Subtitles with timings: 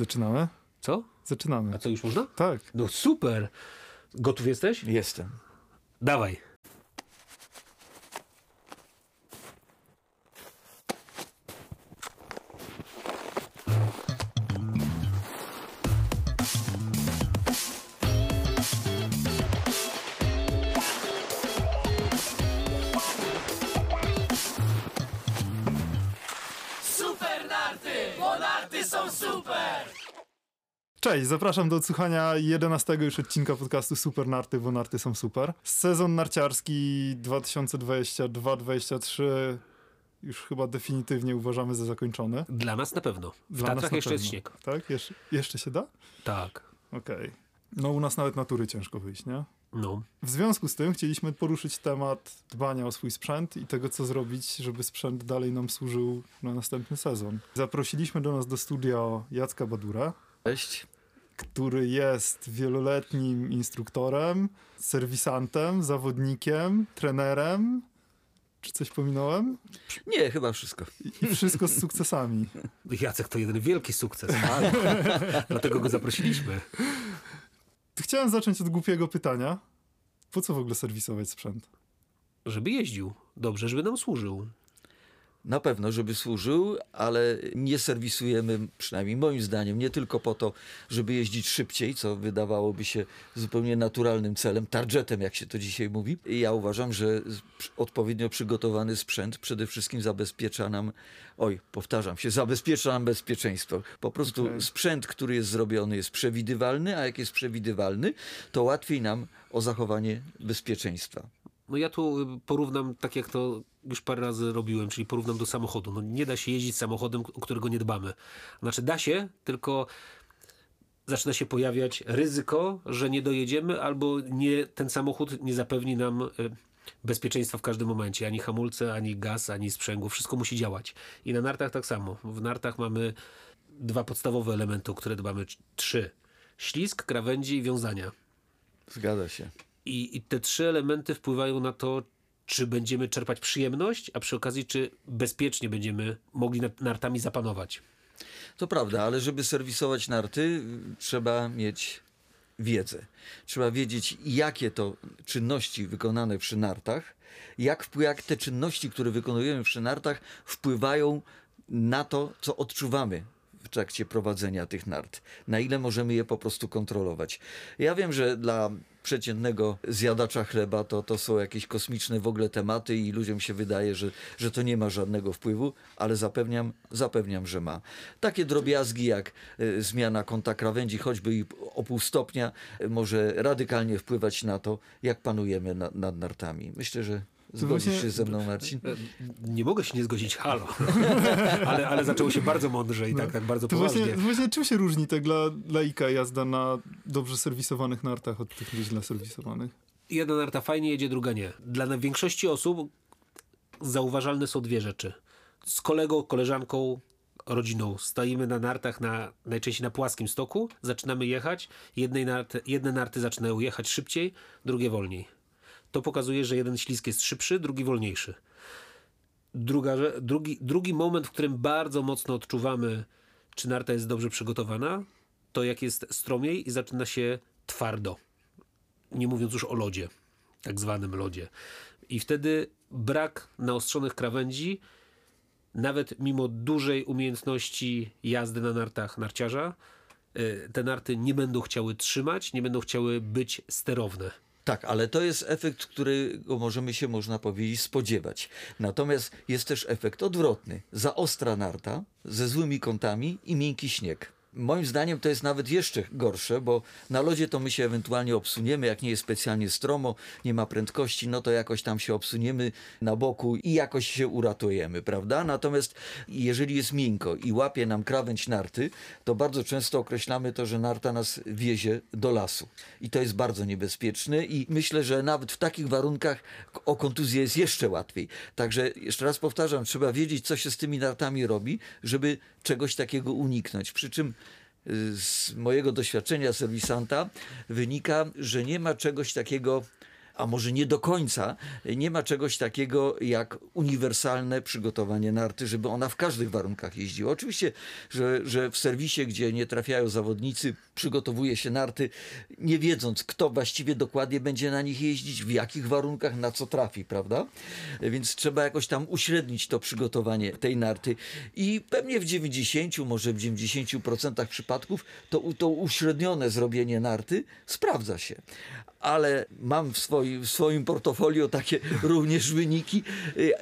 [0.00, 0.48] Zaczynamy?
[0.80, 1.02] Co?
[1.24, 1.74] Zaczynamy.
[1.74, 2.26] A co, już można?
[2.36, 2.60] Tak.
[2.74, 3.48] No super.
[4.14, 4.84] Gotów jesteś?
[4.84, 5.28] Jestem.
[6.02, 6.40] Dawaj.
[31.30, 35.52] Zapraszam do odsłuchania 11 już odcinka podcastu Super Narty, bo narty są super.
[35.64, 39.22] Sezon narciarski 2022-2023
[40.22, 42.44] już chyba definitywnie uważamy za zakończony.
[42.48, 43.32] Dla nas na pewno.
[43.50, 44.30] W Dla Tatrach jeszcze jest pewno.
[44.30, 44.50] śnieg.
[44.62, 44.90] Tak?
[44.90, 45.86] Jeszcze, jeszcze się da?
[46.24, 46.62] Tak.
[46.92, 47.30] Okej.
[47.76, 49.44] No u nas nawet natury ciężko wyjść, nie?
[49.72, 50.02] No.
[50.22, 54.56] W związku z tym chcieliśmy poruszyć temat dbania o swój sprzęt i tego, co zrobić,
[54.56, 57.38] żeby sprzęt dalej nam służył na następny sezon.
[57.54, 58.98] Zaprosiliśmy do nas do studia
[59.30, 60.12] Jacka Badura,
[60.44, 60.86] Cześć.
[61.40, 67.82] Który jest wieloletnim instruktorem, serwisantem, zawodnikiem, trenerem.
[68.60, 69.58] Czy coś pominąłem?
[70.06, 70.84] Nie, chyba wszystko.
[71.04, 72.46] I i wszystko z sukcesami.
[73.00, 74.30] Jacek to jeden wielki sukces.
[75.48, 76.60] Dlatego go zaprosiliśmy.
[78.00, 79.58] Chciałem zacząć od głupiego pytania.
[80.30, 81.68] Po co w ogóle serwisować sprzęt?
[82.46, 83.12] Żeby jeździł.
[83.36, 84.46] Dobrze, żeby nam służył.
[85.44, 90.52] Na pewno, żeby służył, ale nie serwisujemy, przynajmniej moim zdaniem, nie tylko po to,
[90.90, 96.16] żeby jeździć szybciej, co wydawałoby się zupełnie naturalnym celem, targetem, jak się to dzisiaj mówi.
[96.26, 97.22] I ja uważam, że
[97.76, 100.92] odpowiednio przygotowany sprzęt przede wszystkim zabezpiecza nam,
[101.38, 103.82] oj, powtarzam się, zabezpiecza nam bezpieczeństwo.
[104.00, 104.62] Po prostu Okej.
[104.62, 108.14] sprzęt, który jest zrobiony, jest przewidywalny, a jak jest przewidywalny,
[108.52, 111.39] to łatwiej nam o zachowanie bezpieczeństwa.
[111.70, 115.46] No ja tu y, porównam, tak jak to już parę razy robiłem, czyli porównam do
[115.46, 115.92] samochodu.
[115.92, 118.12] No nie da się jeździć samochodem, o którego nie dbamy.
[118.62, 119.86] Znaczy da się, tylko
[121.06, 126.28] zaczyna się pojawiać ryzyko, że nie dojedziemy albo nie, ten samochód nie zapewni nam y,
[127.04, 128.26] bezpieczeństwa w każdym momencie.
[128.26, 130.08] Ani hamulce, ani gaz, ani sprzęgło.
[130.08, 130.94] Wszystko musi działać.
[131.24, 132.16] I na nartach tak samo.
[132.24, 133.14] W nartach mamy
[133.68, 135.44] dwa podstawowe elementy, o które dbamy.
[135.44, 136.10] Trz- Trzy.
[136.58, 138.10] Ślizg, krawędzi i wiązania.
[138.88, 139.50] Zgadza się.
[139.84, 142.02] I, I te trzy elementy wpływają na to,
[142.46, 147.82] czy będziemy czerpać przyjemność, a przy okazji, czy bezpiecznie będziemy mogli nad nartami zapanować.
[148.56, 150.62] To prawda, ale żeby serwisować narty,
[150.98, 152.00] trzeba mieć
[152.58, 153.06] wiedzę.
[153.46, 157.14] Trzeba wiedzieć, jakie to czynności wykonane przy nartach,
[157.58, 161.22] jak, jak te czynności, które wykonujemy przy nartach, wpływają
[161.68, 163.22] na to, co odczuwamy
[163.64, 165.22] w trakcie prowadzenia tych nart.
[165.48, 167.40] Na ile możemy je po prostu kontrolować.
[167.78, 168.70] Ja wiem, że dla
[169.02, 173.94] przeciętnego zjadacza chleba to, to są jakieś kosmiczne w ogóle tematy i ludziom się wydaje,
[173.94, 177.80] że, że to nie ma żadnego wpływu, ale zapewniam, zapewniam, że ma.
[178.20, 181.44] Takie drobiazgi jak y, zmiana kąta krawędzi, choćby i
[181.74, 186.72] o pół stopnia, y, może radykalnie wpływać na to, jak panujemy na, nad nartami.
[186.76, 187.22] Myślę, że
[187.54, 188.80] zgodzisz właśnie- się ze mną, Marcin.
[188.84, 188.96] E,
[189.50, 190.66] Nie mogę się nie zgodzić, halo.
[191.66, 194.00] ale, ale zaczęło się bardzo mądrze i tak, tak bardzo To poważnie.
[194.00, 198.68] właśnie, właśnie czym się różni tak dla laika jazda na dobrze serwisowanych nartach od tych
[198.74, 199.70] źle serwisowanych?
[200.10, 201.52] Jedna narta fajnie jedzie, druga nie.
[201.66, 202.90] Dla większości osób
[203.80, 205.12] zauważalne są dwie rzeczy.
[205.66, 207.00] Z kolegą, koleżanką,
[207.46, 213.20] rodziną stoimy na nartach na, najczęściej na płaskim stoku, zaczynamy jechać, jednej narty, jedne narty
[213.20, 214.32] zaczynają jechać szybciej,
[214.64, 215.28] drugie wolniej.
[215.92, 218.34] To pokazuje, że jeden ślisk jest szybszy, drugi wolniejszy.
[219.54, 223.04] Druga, drugi, drugi moment, w którym bardzo mocno odczuwamy,
[223.54, 225.02] czy narta jest dobrze przygotowana,
[225.52, 228.16] to jak jest stromiej i zaczyna się twardo
[229.12, 230.08] nie mówiąc już o lodzie,
[230.62, 231.48] tak zwanym lodzie.
[232.08, 234.80] I wtedy brak naostrzonych krawędzi,
[235.74, 239.74] nawet mimo dużej umiejętności jazdy na nartach narciarza,
[240.38, 244.30] y, te narty nie będą chciały trzymać, nie będą chciały być sterowne.
[244.64, 248.48] Tak, ale to jest efekt, którego możemy się, można powiedzieć, spodziewać.
[248.80, 250.82] Natomiast jest też efekt odwrotny.
[250.92, 254.32] Za ostra narta, ze złymi kątami i miękki śnieg.
[254.52, 258.86] Moim zdaniem to jest nawet jeszcze gorsze, bo na lodzie to my się ewentualnie obsuniemy,
[258.86, 260.14] jak nie jest specjalnie stromo,
[260.44, 265.02] nie ma prędkości, no to jakoś tam się obsuniemy na boku i jakoś się uratujemy,
[265.02, 265.44] prawda?
[265.44, 265.94] Natomiast
[266.28, 268.90] jeżeli jest miękko i łapie nam krawędź narty,
[269.24, 272.68] to bardzo często określamy to, że narta nas wiezie do lasu.
[273.00, 276.42] I to jest bardzo niebezpieczne i myślę, że nawet w takich warunkach
[276.86, 278.28] o kontuzję jest jeszcze łatwiej.
[278.54, 283.32] Także jeszcze raz powtarzam, trzeba wiedzieć, co się z tymi nartami robi, żeby czegoś takiego
[283.32, 283.92] uniknąć.
[283.92, 284.34] Przy czym
[285.14, 287.28] z mojego doświadczenia serwisanta
[287.68, 289.82] wynika, że nie ma czegoś takiego
[290.40, 296.08] a może nie do końca, nie ma czegoś takiego jak uniwersalne przygotowanie narty, żeby ona
[296.08, 297.32] w każdych warunkach jeździła.
[297.32, 297.72] Oczywiście,
[298.10, 302.10] że, że w serwisie, gdzie nie trafiają zawodnicy, przygotowuje się narty,
[302.58, 307.04] nie wiedząc, kto właściwie dokładnie będzie na nich jeździć, w jakich warunkach, na co trafi,
[307.04, 307.46] prawda?
[308.00, 311.16] Więc trzeba jakoś tam uśrednić to przygotowanie tej narty.
[311.56, 318.34] I pewnie w 90, może w 90% przypadków to, to uśrednione zrobienie narty sprawdza się.
[319.00, 323.02] Ale mam w swoim, w swoim portfolio takie również wyniki,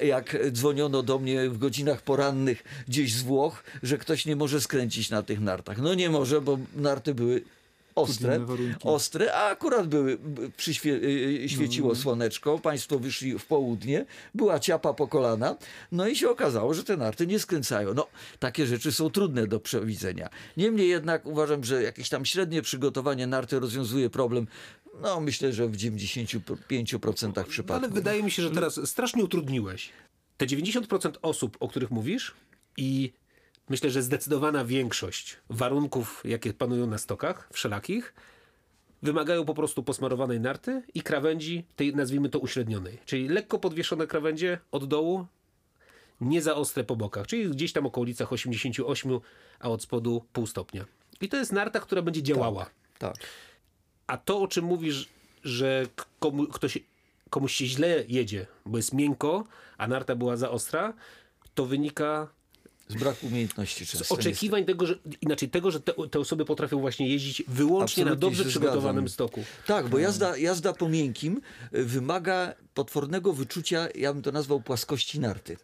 [0.01, 5.09] jak dzwoniono do mnie w godzinach porannych gdzieś z Włoch, że ktoś nie może skręcić
[5.09, 5.77] na tych nartach.
[5.77, 7.41] No nie może, bo narty były
[7.95, 8.39] ostre,
[8.83, 10.17] ostre, a akurat były,
[10.57, 11.95] przyświe, y, świeciło No.
[11.95, 14.05] słoneczko, państwo wyszli w południe,
[14.35, 15.55] była ciapa po kolana,
[15.91, 17.93] no i się okazało, że te narty nie skręcają.
[17.93, 18.07] No,
[18.39, 20.29] takie rzeczy są trudne do przewidzenia.
[20.57, 24.47] Niemniej jednak uważam, że jakieś tam średnie przygotowanie narty rozwiązuje problem,
[25.01, 27.83] no myślę, że w 95% przypadków.
[27.83, 29.89] Ale wydaje mi się, że teraz strasznie utrudniłeś.
[30.37, 32.33] Te 90% osób, o których mówisz
[32.77, 33.13] i
[33.69, 38.13] myślę, że zdecydowana większość warunków, jakie panują na stokach wszelakich,
[39.01, 42.97] wymagają po prostu posmarowanej narty i krawędzi, tej nazwijmy to uśrednionej.
[43.05, 45.25] Czyli lekko podwieszone krawędzie od dołu,
[46.21, 49.19] nie za ostre po bokach, czyli gdzieś tam okolicach 88,
[49.59, 50.85] a od spodu pół stopnia.
[51.21, 52.69] I to jest narta, która będzie działała.
[52.97, 53.15] Tak.
[54.07, 55.09] A to, o czym mówisz,
[55.43, 55.85] że
[56.19, 56.77] komu, ktoś,
[57.29, 59.43] komuś się źle jedzie, bo jest miękko,
[59.77, 60.93] a narta była za ostra,
[61.55, 62.27] to wynika
[62.89, 64.05] Z braku umiejętności często.
[64.05, 68.11] z oczekiwań tego, że inaczej tego, że te, te osoby potrafią właśnie jeździć wyłącznie na
[68.11, 69.27] Absolutnie dobrze się przygotowanym zgadzam.
[69.27, 69.43] stoku.
[69.67, 71.41] Tak, bo jazda, jazda po miękkim
[71.73, 75.57] y, wymaga potwornego wyczucia, ja bym to nazwał płaskości narty.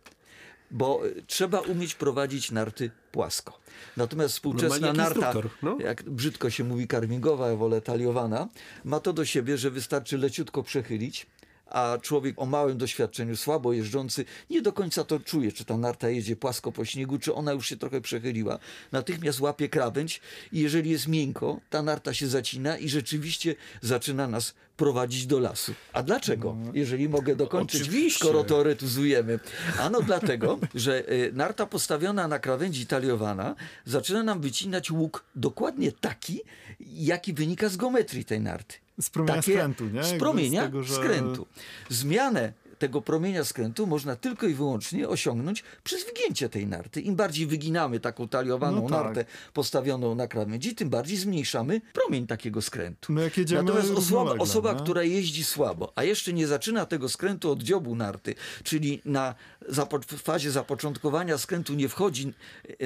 [0.71, 3.59] Bo y, trzeba umieć prowadzić narty płasko.
[3.97, 5.77] Natomiast współczesna narta, no.
[5.79, 8.47] jak brzydko się mówi karmingowa, ja wolę taliowana,
[8.83, 11.27] ma to do siebie, że wystarczy leciutko przechylić,
[11.65, 16.09] a człowiek o małym doświadczeniu, słabo jeżdżący, nie do końca to czuje, czy ta narta
[16.09, 18.59] jedzie płasko po śniegu, czy ona już się trochę przechyliła.
[18.91, 20.21] Natychmiast łapie krawędź
[20.51, 25.73] i jeżeli jest miękko, ta narta się zacina i rzeczywiście zaczyna nas prowadzić do lasu.
[25.93, 26.57] A dlaczego?
[26.73, 28.19] Jeżeli mogę dokończyć, Oczywiście.
[28.25, 29.39] skoro teoretyzujemy.
[29.79, 33.55] Ano dlatego, że y, narta postawiona na krawędzi taliowana
[33.85, 36.41] zaczyna nam wycinać łuk dokładnie taki,
[36.79, 38.75] jaki wynika z geometrii tej narty.
[39.01, 40.03] Z promienia skrętu, nie?
[40.03, 41.47] Z promienia z tego, że- skrętu.
[41.89, 47.01] Zmianę tego promienia skrętu można tylko i wyłącznie osiągnąć przez wygięcie tej narty.
[47.01, 49.03] Im bardziej wyginamy taką taliowaną No tak.
[49.05, 53.13] nartę postawioną na krawędzi, tym bardziej zmniejszamy promień takiego skrętu.
[53.13, 54.79] No jak jedziemy Natomiast osoba, osoba nie?
[54.79, 59.35] która jeździ słabo, a jeszcze nie zaczyna tego skrętu od dziobu narty, czyli na
[59.69, 62.33] zapo- fazie zapoczątkowania skrętu nie wchodzi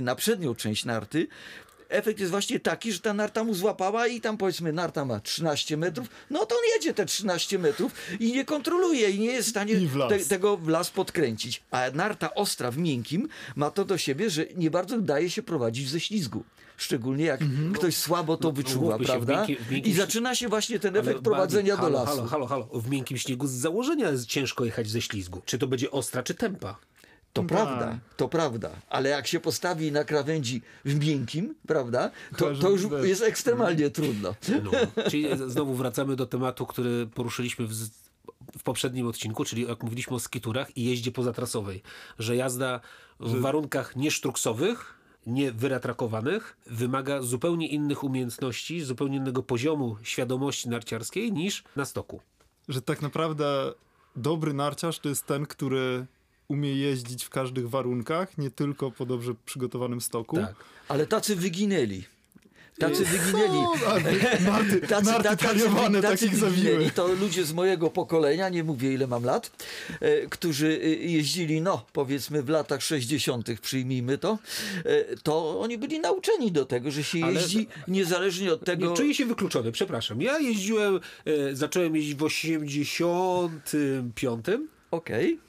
[0.02, 1.28] na przednią część narty,
[1.90, 5.78] efekt jest właśnie taki, że ta narta mu złapała i tam powiedzmy narta ma 13
[5.78, 9.52] metrów, no to on jedzie te 13 metrów i nie kontroluje i nie jest w
[9.52, 11.62] stanie w te, tego w las podkręcić.
[11.72, 15.90] A narta ostra w miękkim ma to do siebie, że nie bardzo daje się prowadzić
[15.90, 16.44] ze ślizgu.
[16.78, 17.40] Szczególnie jak
[17.74, 19.34] ktoś słabo to wyczuwa, umówmy się, w prawda?
[19.46, 22.28] miękkim- w miękkim I zaczyna się właśnie ten Ale efekt prowadzenia Bartek, do halo, lasu.
[22.30, 22.82] Halo, halo, halo.
[22.82, 25.42] W miękkim śniegu z założenia jest ciężko jechać ze ślizgu.
[25.46, 26.76] Czy to będzie ostra, czy tempa?
[27.34, 27.48] To Tak.
[27.48, 28.70] prawda, to prawda.
[28.90, 34.36] Ale jak się postawi na krawędzi w miękkim, prawda, to, to już jest ekstremalnie trudno.
[34.64, 34.72] No.
[35.10, 37.74] Czyli znowu wracamy do tematu, który poruszyliśmy w,
[38.58, 41.82] w poprzednim odcinku, czyli jak mówiliśmy o skiturach i jeździe pozatrasowej.
[42.20, 42.80] Że jazda
[43.20, 44.94] w warunkach niesztruksowych,
[45.28, 52.22] nie wyratrakowanych, wymaga zupełnie innych umiejętności, zupełnie innego poziomu świadomości narciarskiej niż na stoku.
[52.70, 53.74] że tak naprawdę
[54.16, 56.06] dobry narciarz to jest ten, który
[56.50, 60.36] umie jeździć w każdych warunkach, nie tylko po dobrze przygotowanym stoku.
[60.36, 60.56] Tak.
[60.88, 62.04] Ale tacy wyginęli.
[62.80, 63.60] Tacy wyginęli.
[64.46, 65.46] Narty, Tacy, narty tacy,
[66.02, 66.92] tacy wyginęli.
[66.92, 69.52] To ludzie z mojego pokolenia, nie mówię ile mam lat,
[70.02, 74.38] e, którzy e, jeździli, no powiedzmy w latach 60., przyjmijmy to,
[74.86, 78.90] e, to oni byli nauczeni do tego, że się Ale- jeździ niezależnie od tego.
[78.90, 80.22] Nie czuję się wykluczony, przepraszam.
[80.22, 84.46] Ja jeździłem, e, zacząłem jeździć w 85.
[84.92, 85.40] Okej.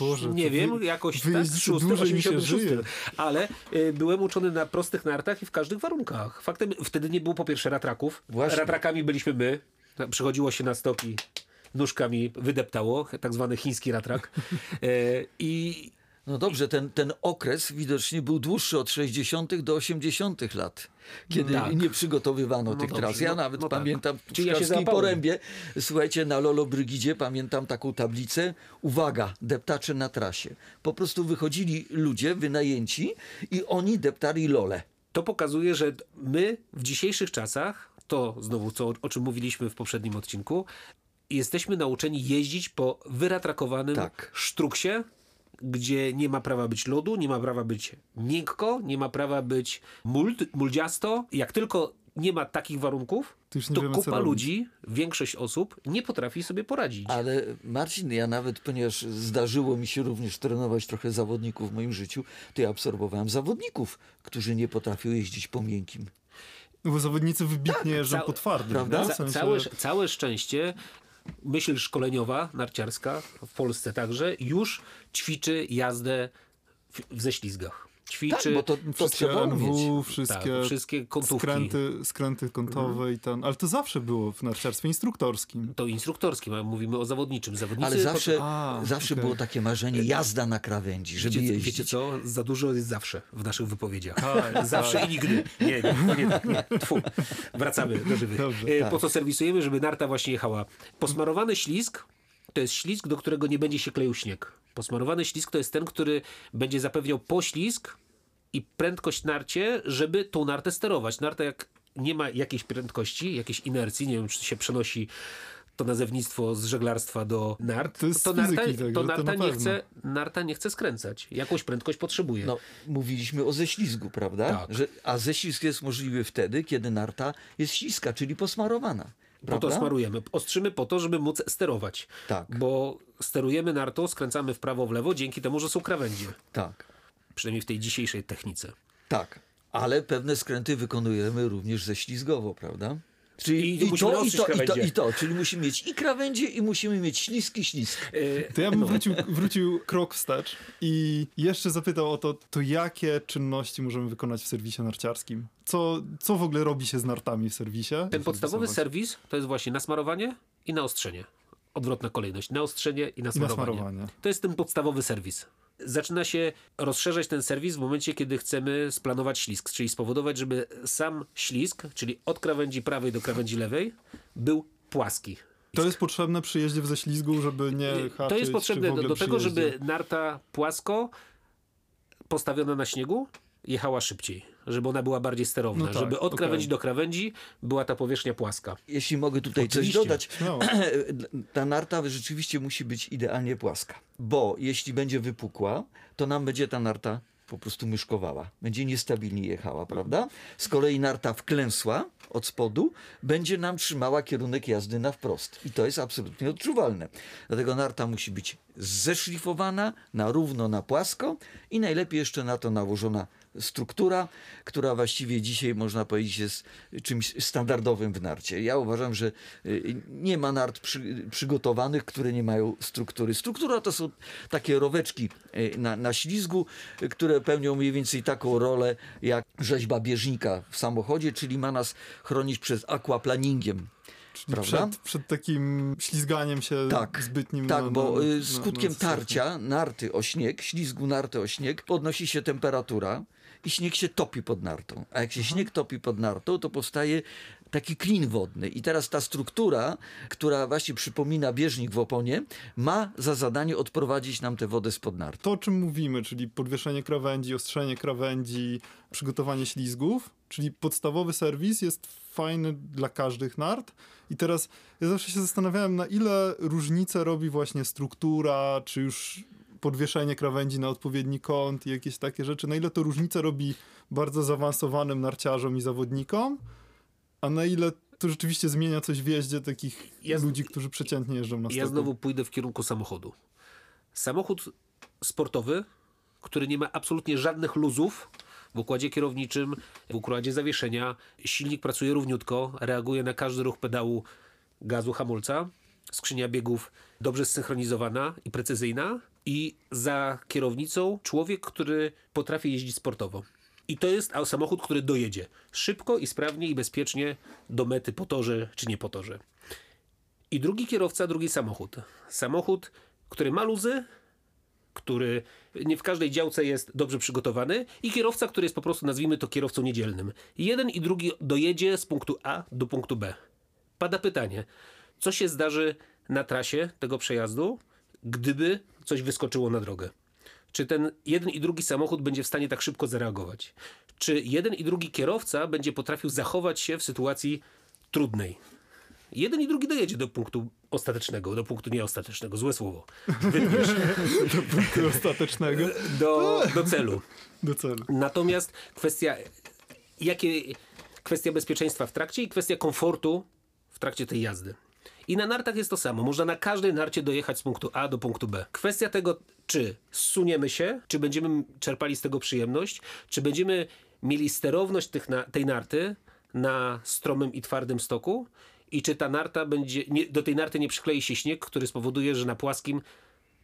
[0.00, 2.68] Boże, nie wiem, wy- jakoś wy tak, jeździcie szóstym, dłużej niż się 86.
[2.68, 2.82] żyje.
[3.16, 6.42] Ale y, byłem uczony na prostych nartach i w każdych warunkach.
[6.42, 8.22] Faktem, wtedy nie było po pierwsze ratraków.
[8.28, 8.58] Właśnie.
[8.58, 9.60] Ratrakami byliśmy my.
[10.10, 11.16] Przychodziło się na stoki,
[11.74, 14.30] nóżkami wydeptało, tak zwany chiński ratrak.
[14.82, 14.86] E,
[15.38, 15.90] I
[16.26, 19.54] No dobrze, ten, ten okres widocznie był dłuższy od 60.
[19.54, 20.54] do 80.
[20.54, 20.88] lat,
[21.28, 21.76] kiedy Tak.
[21.76, 23.20] nie przygotowywano No tych dobrze, tras.
[23.20, 23.78] Ja no- nawet no tak.
[23.80, 24.82] pamiętam w Czyli ja.
[24.82, 25.38] Porębie,
[25.80, 30.54] słuchajcie, na Lolo Brygidzie pamiętam taką tablicę, uwaga, deptacze na trasie.
[30.82, 33.14] Po prostu wychodzili ludzie wynajęci
[33.50, 34.82] i oni deptali lole.
[35.12, 40.16] to pokazuje, że my w dzisiejszych czasach, to znowu co, o czym mówiliśmy w poprzednim
[40.16, 40.64] odcinku,
[41.30, 44.30] jesteśmy nauczeni jeździć po wyratrakowanym Tak.
[44.34, 44.88] sztruksie,
[45.62, 49.80] gdzie nie ma prawa być lodu, nie ma prawa być miękko, nie ma prawa być
[50.04, 51.24] muld, muldziasto.
[51.32, 53.36] Jak tylko nie ma takich warunków,
[53.74, 54.24] To wiemy, kupa robić.
[54.26, 57.10] ludzi, większość osób nie potrafi sobie poradzić.
[57.10, 62.24] Ale Marcin, ja nawet, ponieważ zdarzyło mi się również trenować trochę zawodników w moim życiu,
[62.54, 66.06] to ja absorbowałem zawodników, którzy nie potrafią jeździć po miękkim.
[66.84, 69.04] No bo zawodnicy wybitnie jeżdżą cał- po twardym, prawda?
[69.04, 70.74] Ca- całe, całe szczęście
[71.42, 74.82] myśl szkoleniowa, narciarska, w Polsce także, już
[75.14, 76.28] ćwiczy jazdę
[76.92, 77.85] w, w ześlizgach.
[78.10, 81.38] Ćwiczy Tak, bo to, to Wszystkie trzeba NW, wszystkie, tak, wszystkie kątówki.
[81.38, 83.44] skręty, skręty kątowe i ten.
[83.44, 85.74] Ale to zawsze było w narciarstwie instruktorskim.
[85.76, 87.56] To instruktorskim, a mówimy o zawodniczym.
[87.56, 89.24] Zawodnicy Ale zawsze, A, zawsze okej.
[89.24, 91.66] było takie marzenie, jazda na krawędzi, żeby Wiecie, jeździć.
[91.66, 92.12] wiecie co?
[92.24, 94.16] Za dużo jest zawsze w naszych wypowiedziach.
[94.16, 95.08] Tak, zawsze tak.
[95.08, 95.44] i nigdy.
[95.60, 96.78] Nie, nie, nie, tak, nie.
[96.78, 97.00] Tfu.
[97.54, 98.38] Wracamy do żywych.
[98.38, 98.90] Dobrze, E, tak.
[98.90, 100.64] Po co serwisujemy, żeby narta właśnie jechała?
[100.98, 102.04] Posmarowany ślizg
[102.56, 104.52] to jest ślizg, do którego nie będzie się kleił śnieg.
[104.74, 106.22] Posmarowany ślizg to jest ten, który
[106.54, 107.96] będzie zapewniał poślizg
[108.52, 111.20] i prędkość narcie, żeby tą nartę sterować.
[111.20, 115.08] Narta jak nie ma jakiejś prędkości, jakiejś inercji, nie wiem czy się przenosi
[115.76, 119.46] to nazewnictwo z żeglarstwa do nart, To z narta, fizyki, także to to narta na
[119.46, 121.28] nie chce narta nie chce skręcać.
[121.30, 122.46] Jakąś prędkość potrzebuje.
[122.46, 124.50] No, mówiliśmy o ześlizgu, prawda?
[124.50, 124.74] Tak.
[124.74, 129.10] Że, a ześlizg jest możliwy wtedy, kiedy narta jest śliska, czyli posmarowana.
[129.46, 129.68] Po Prawda?
[129.68, 130.22] to smarujemy.
[130.32, 132.08] Ostrzymy po to, żeby móc sterować.
[132.28, 132.58] Tak.
[132.58, 136.26] Bo sterujemy nartą, skręcamy w prawo, w lewo, dzięki temu, że są krawędzie.
[136.52, 136.84] Tak,
[137.34, 138.72] Przynajmniej w tej dzisiejszej technice.
[139.08, 139.40] tak.
[139.72, 142.96] Ale pewne skręty wykonujemy również ześlizgowo, prawda?
[143.36, 145.12] Czyli I i, musimy to, i, to, i to, i to.
[145.12, 148.10] Czyli musimy mieć i krawędzie, i musimy mieć śliski ślisk.
[148.12, 153.20] E, To ja bym wrócił, wrócił krok wstecz i jeszcze zapytał o to, to jakie
[153.26, 155.46] czynności możemy wykonać w serwisie narciarskim?
[155.64, 157.94] Co, co w ogóle robi się z nartami w serwisie?
[158.10, 161.24] Ten podstawowy serwis to jest właśnie nasmarowanie i naostrzenie.
[161.76, 162.50] Odwrotna kolejność.
[162.50, 163.72] Naostrzenie i I nasmarowanie.
[163.72, 164.06] nasmarowanie.
[164.22, 165.46] To jest ten podstawowy serwis.
[165.78, 171.24] Zaczyna się rozszerzać ten serwis w momencie, kiedy chcemy splanować ślizg, czyli spowodować, żeby sam
[171.34, 173.94] ślizg, czyli od krawędzi prawej do krawędzi lewej,
[174.36, 175.36] był płaski.
[175.74, 179.16] To jest potrzebne przy jeździe w ześlizgu, żeby nie haczyć, To jest potrzebne do, do
[179.16, 181.10] tego, żeby narta płasko
[182.28, 183.28] postawiona na śniegu
[183.64, 187.32] jechała szybciej, żeby ona była bardziej sterowna, No tak, żeby od krawędzi do krawędzi
[187.62, 188.76] była ta powierzchnia płaska.
[188.88, 189.98] Jeśli mogę tutaj Oczywiście.
[189.98, 190.60] coś dodać, Śmiało.
[191.52, 193.94] ta narta rzeczywiście musi być idealnie płaska.
[194.18, 195.84] Bo jeśli będzie wypukła,
[196.16, 198.50] to nam będzie ta narta po prostu myszkowała.
[198.62, 200.28] Będzie niestabilnie jechała, prawda?
[200.58, 202.92] Z kolei narta wklęsła od spodu,
[203.22, 205.60] będzie nam trzymała kierunek jazdy na wprost.
[205.64, 207.08] I to jest absolutnie odczuwalne.
[207.48, 211.36] Dlatego narta musi być zeszlifowana na równo, na płasko
[211.70, 213.26] i najlepiej jeszcze na to nałożona
[213.60, 214.28] struktura,
[214.64, 216.64] która właściwie dzisiaj można powiedzieć jest
[217.02, 218.62] czymś standardowym w narcie.
[218.62, 219.32] Ja uważam, że
[219.66, 223.34] y, nie ma nart przy, przygotowanych, które nie mają struktury.
[223.34, 224.10] Struktura to są
[224.50, 226.66] takie roweczki y, na, na ślizgu,
[227.10, 231.94] które pełnią mniej więcej taką rolę jak rzeźba bieżnika w samochodzie, czyli ma nas
[232.24, 233.86] chronić przed aquaplaningiem.
[234.62, 237.66] Przed, przed takim ślizganiem się Tak, zbytnim.
[237.66, 241.46] tak, na- bo na- y, na- skutkiem na- tarcia narty o śnieg, ślizgu narty o
[241.46, 243.22] śnieg, podnosi się temperatura
[243.66, 245.04] i śnieg się topi pod nartą.
[245.10, 247.22] A jak się śnieg topi pod nartą, to powstaje
[247.70, 248.68] taki klin wodny.
[248.68, 249.96] I teraz ta struktura,
[250.28, 252.42] która właśnie przypomina bieżnik w oponie,
[252.76, 255.42] ma za zadanie odprowadzić nam tę wodę spod narty.
[255.42, 258.80] To, o czym mówimy, czyli podwieszenie krawędzi, ostrzenie krawędzi,
[259.10, 263.92] przygotowanie ślizgów, czyli podstawowy serwis jest fajny dla każdych nart.
[264.30, 264.68] I teraz
[265.00, 269.44] ja zawsze się zastanawiałem, na ile różnicę robi właśnie struktura, czy już
[269.86, 273.74] podwieszenie krawędzi na odpowiedni kąt i jakieś takie rzeczy, na ile to różnicę robi
[274.10, 276.58] bardzo zaawansowanym narciarzom i zawodnikom,
[277.40, 281.60] a na ile to rzeczywiście zmienia coś w jeździe takich Ja ludzi, którzy przeciętnie jeżdżą
[281.60, 281.88] na Ja stoku.
[281.88, 283.32] znowu pójdę w kierunku samochodu.
[284.12, 284.64] Samochód
[285.24, 285.84] sportowy,
[286.40, 288.30] który nie ma absolutnie żadnych luzów
[288.74, 289.74] w układzie kierowniczym,
[290.10, 291.16] w układzie zawieszenia.
[291.44, 294.24] Silnik pracuje równiutko, reaguje na każdy ruch pedału
[294.80, 295.68] gazu, hamulca.
[296.12, 299.20] Skrzynia biegów dobrze zsynchronizowana i precyzyjna.
[299.46, 303.42] I za kierownicą człowiek, który potrafi jeździć sportowo.
[303.88, 307.36] I to jest samochód, który dojedzie szybko i sprawnie i bezpiecznie
[307.70, 309.38] do mety po torze czy nie po torze.
[310.50, 311.96] I drugi kierowca, drugi samochód.
[312.28, 312.92] Samochód,
[313.28, 314.04] który ma luzy,
[314.94, 315.42] który
[315.84, 319.48] nie w każdej działce jest dobrze przygotowany i kierowca, który jest po prostu, nazwijmy to
[319.48, 320.32] kierowcą niedzielnym.
[320.58, 323.34] Jeden i drugi dojedzie z punktu A do punktu B.
[323.98, 324.64] Pada pytanie,
[325.18, 325.94] co się zdarzy
[326.28, 327.78] na trasie tego przejazdu,
[328.24, 330.10] gdyby coś wyskoczyło na drogę?
[330.72, 333.74] Czy ten jeden i drugi samochód będzie w stanie tak szybko zareagować?
[334.18, 337.62] Czy jeden i drugi kierowca będzie potrafił zachować się w sytuacji
[338.10, 338.58] trudnej?
[339.32, 343.06] Jeden i drugi dojedzie do punktu ostatecznego, do punktu nieostatecznego, złe słowo,
[343.40, 343.88] wytniesz
[344.54, 347.22] do punktu ostatecznego, do, do celu.
[347.62, 348.04] do celu.
[348.08, 349.36] Natomiast kwestia,
[350.20, 350.62] jakie,
[351.22, 353.44] kwestia bezpieczeństwa w trakcie i kwestia komfortu
[353.90, 354.74] w trakcie tej jazdy.
[355.28, 356.22] I na nartach jest to samo.
[356.22, 358.66] Można na każdej narcie dojechać z punktu A do punktu B.
[358.72, 363.86] Kwestia tego, czy zsuniemy się, czy będziemy czerpali z tego przyjemność, czy będziemy
[364.22, 366.16] mieli sterowność tych na, tej narty
[366.54, 368.46] na stromym i twardym stoku
[368.92, 372.34] i czy ta narta będzie, nie, do tej narty nie przyklei się śnieg, który spowoduje,
[372.34, 373.02] że na płaskim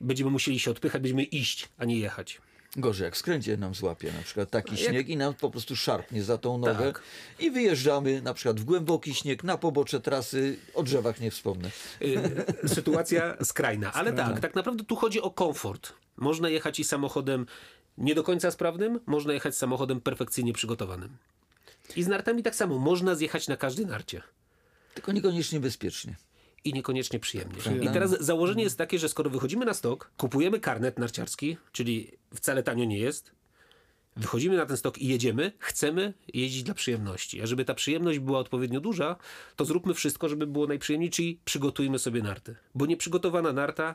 [0.01, 2.41] będziemy musieli się odpychać, będziemy iść, a nie jechać.
[2.77, 6.23] Gorzej, jak skręcie nam złapie na przykład taki jak- śnieg i nam po prostu szarpnie
[6.25, 7.03] za tą nogę Tak.
[7.39, 11.71] i wyjeżdżamy na przykład w głęboki śnieg, na pobocze trasy, o drzewach nie wspomnę.
[12.03, 13.93] y, sytuacja skrajna.
[13.93, 15.93] Ale tak, tak naprawdę tu chodzi o komfort.
[16.17, 17.47] Można jechać i samochodem
[17.99, 21.17] nie do końca sprawnym, można jechać samochodem perfekcyjnie przygotowanym.
[21.97, 22.79] I z nartami tak samo.
[22.79, 24.23] Można zjechać na każdej narcie.
[24.95, 26.17] Tylko niekoniecznie bezpiecznie.
[26.65, 27.59] I niekoniecznie przyjemnie.
[27.83, 32.63] I teraz założenie jest takie, że skoro wychodzimy na stok, kupujemy karnet narciarski, czyli wcale
[32.63, 33.33] tanio nie jest,
[34.17, 37.43] wychodzimy na ten stok i jedziemy, chcemy jeździć dla przyjemności.
[37.43, 39.17] A żeby ta przyjemność była odpowiednio duża,
[39.57, 42.57] to zróbmy wszystko, żeby było najprzyjemniej, czyli przygotujmy sobie narty.
[42.75, 43.95] Bo nieprzygotowana narta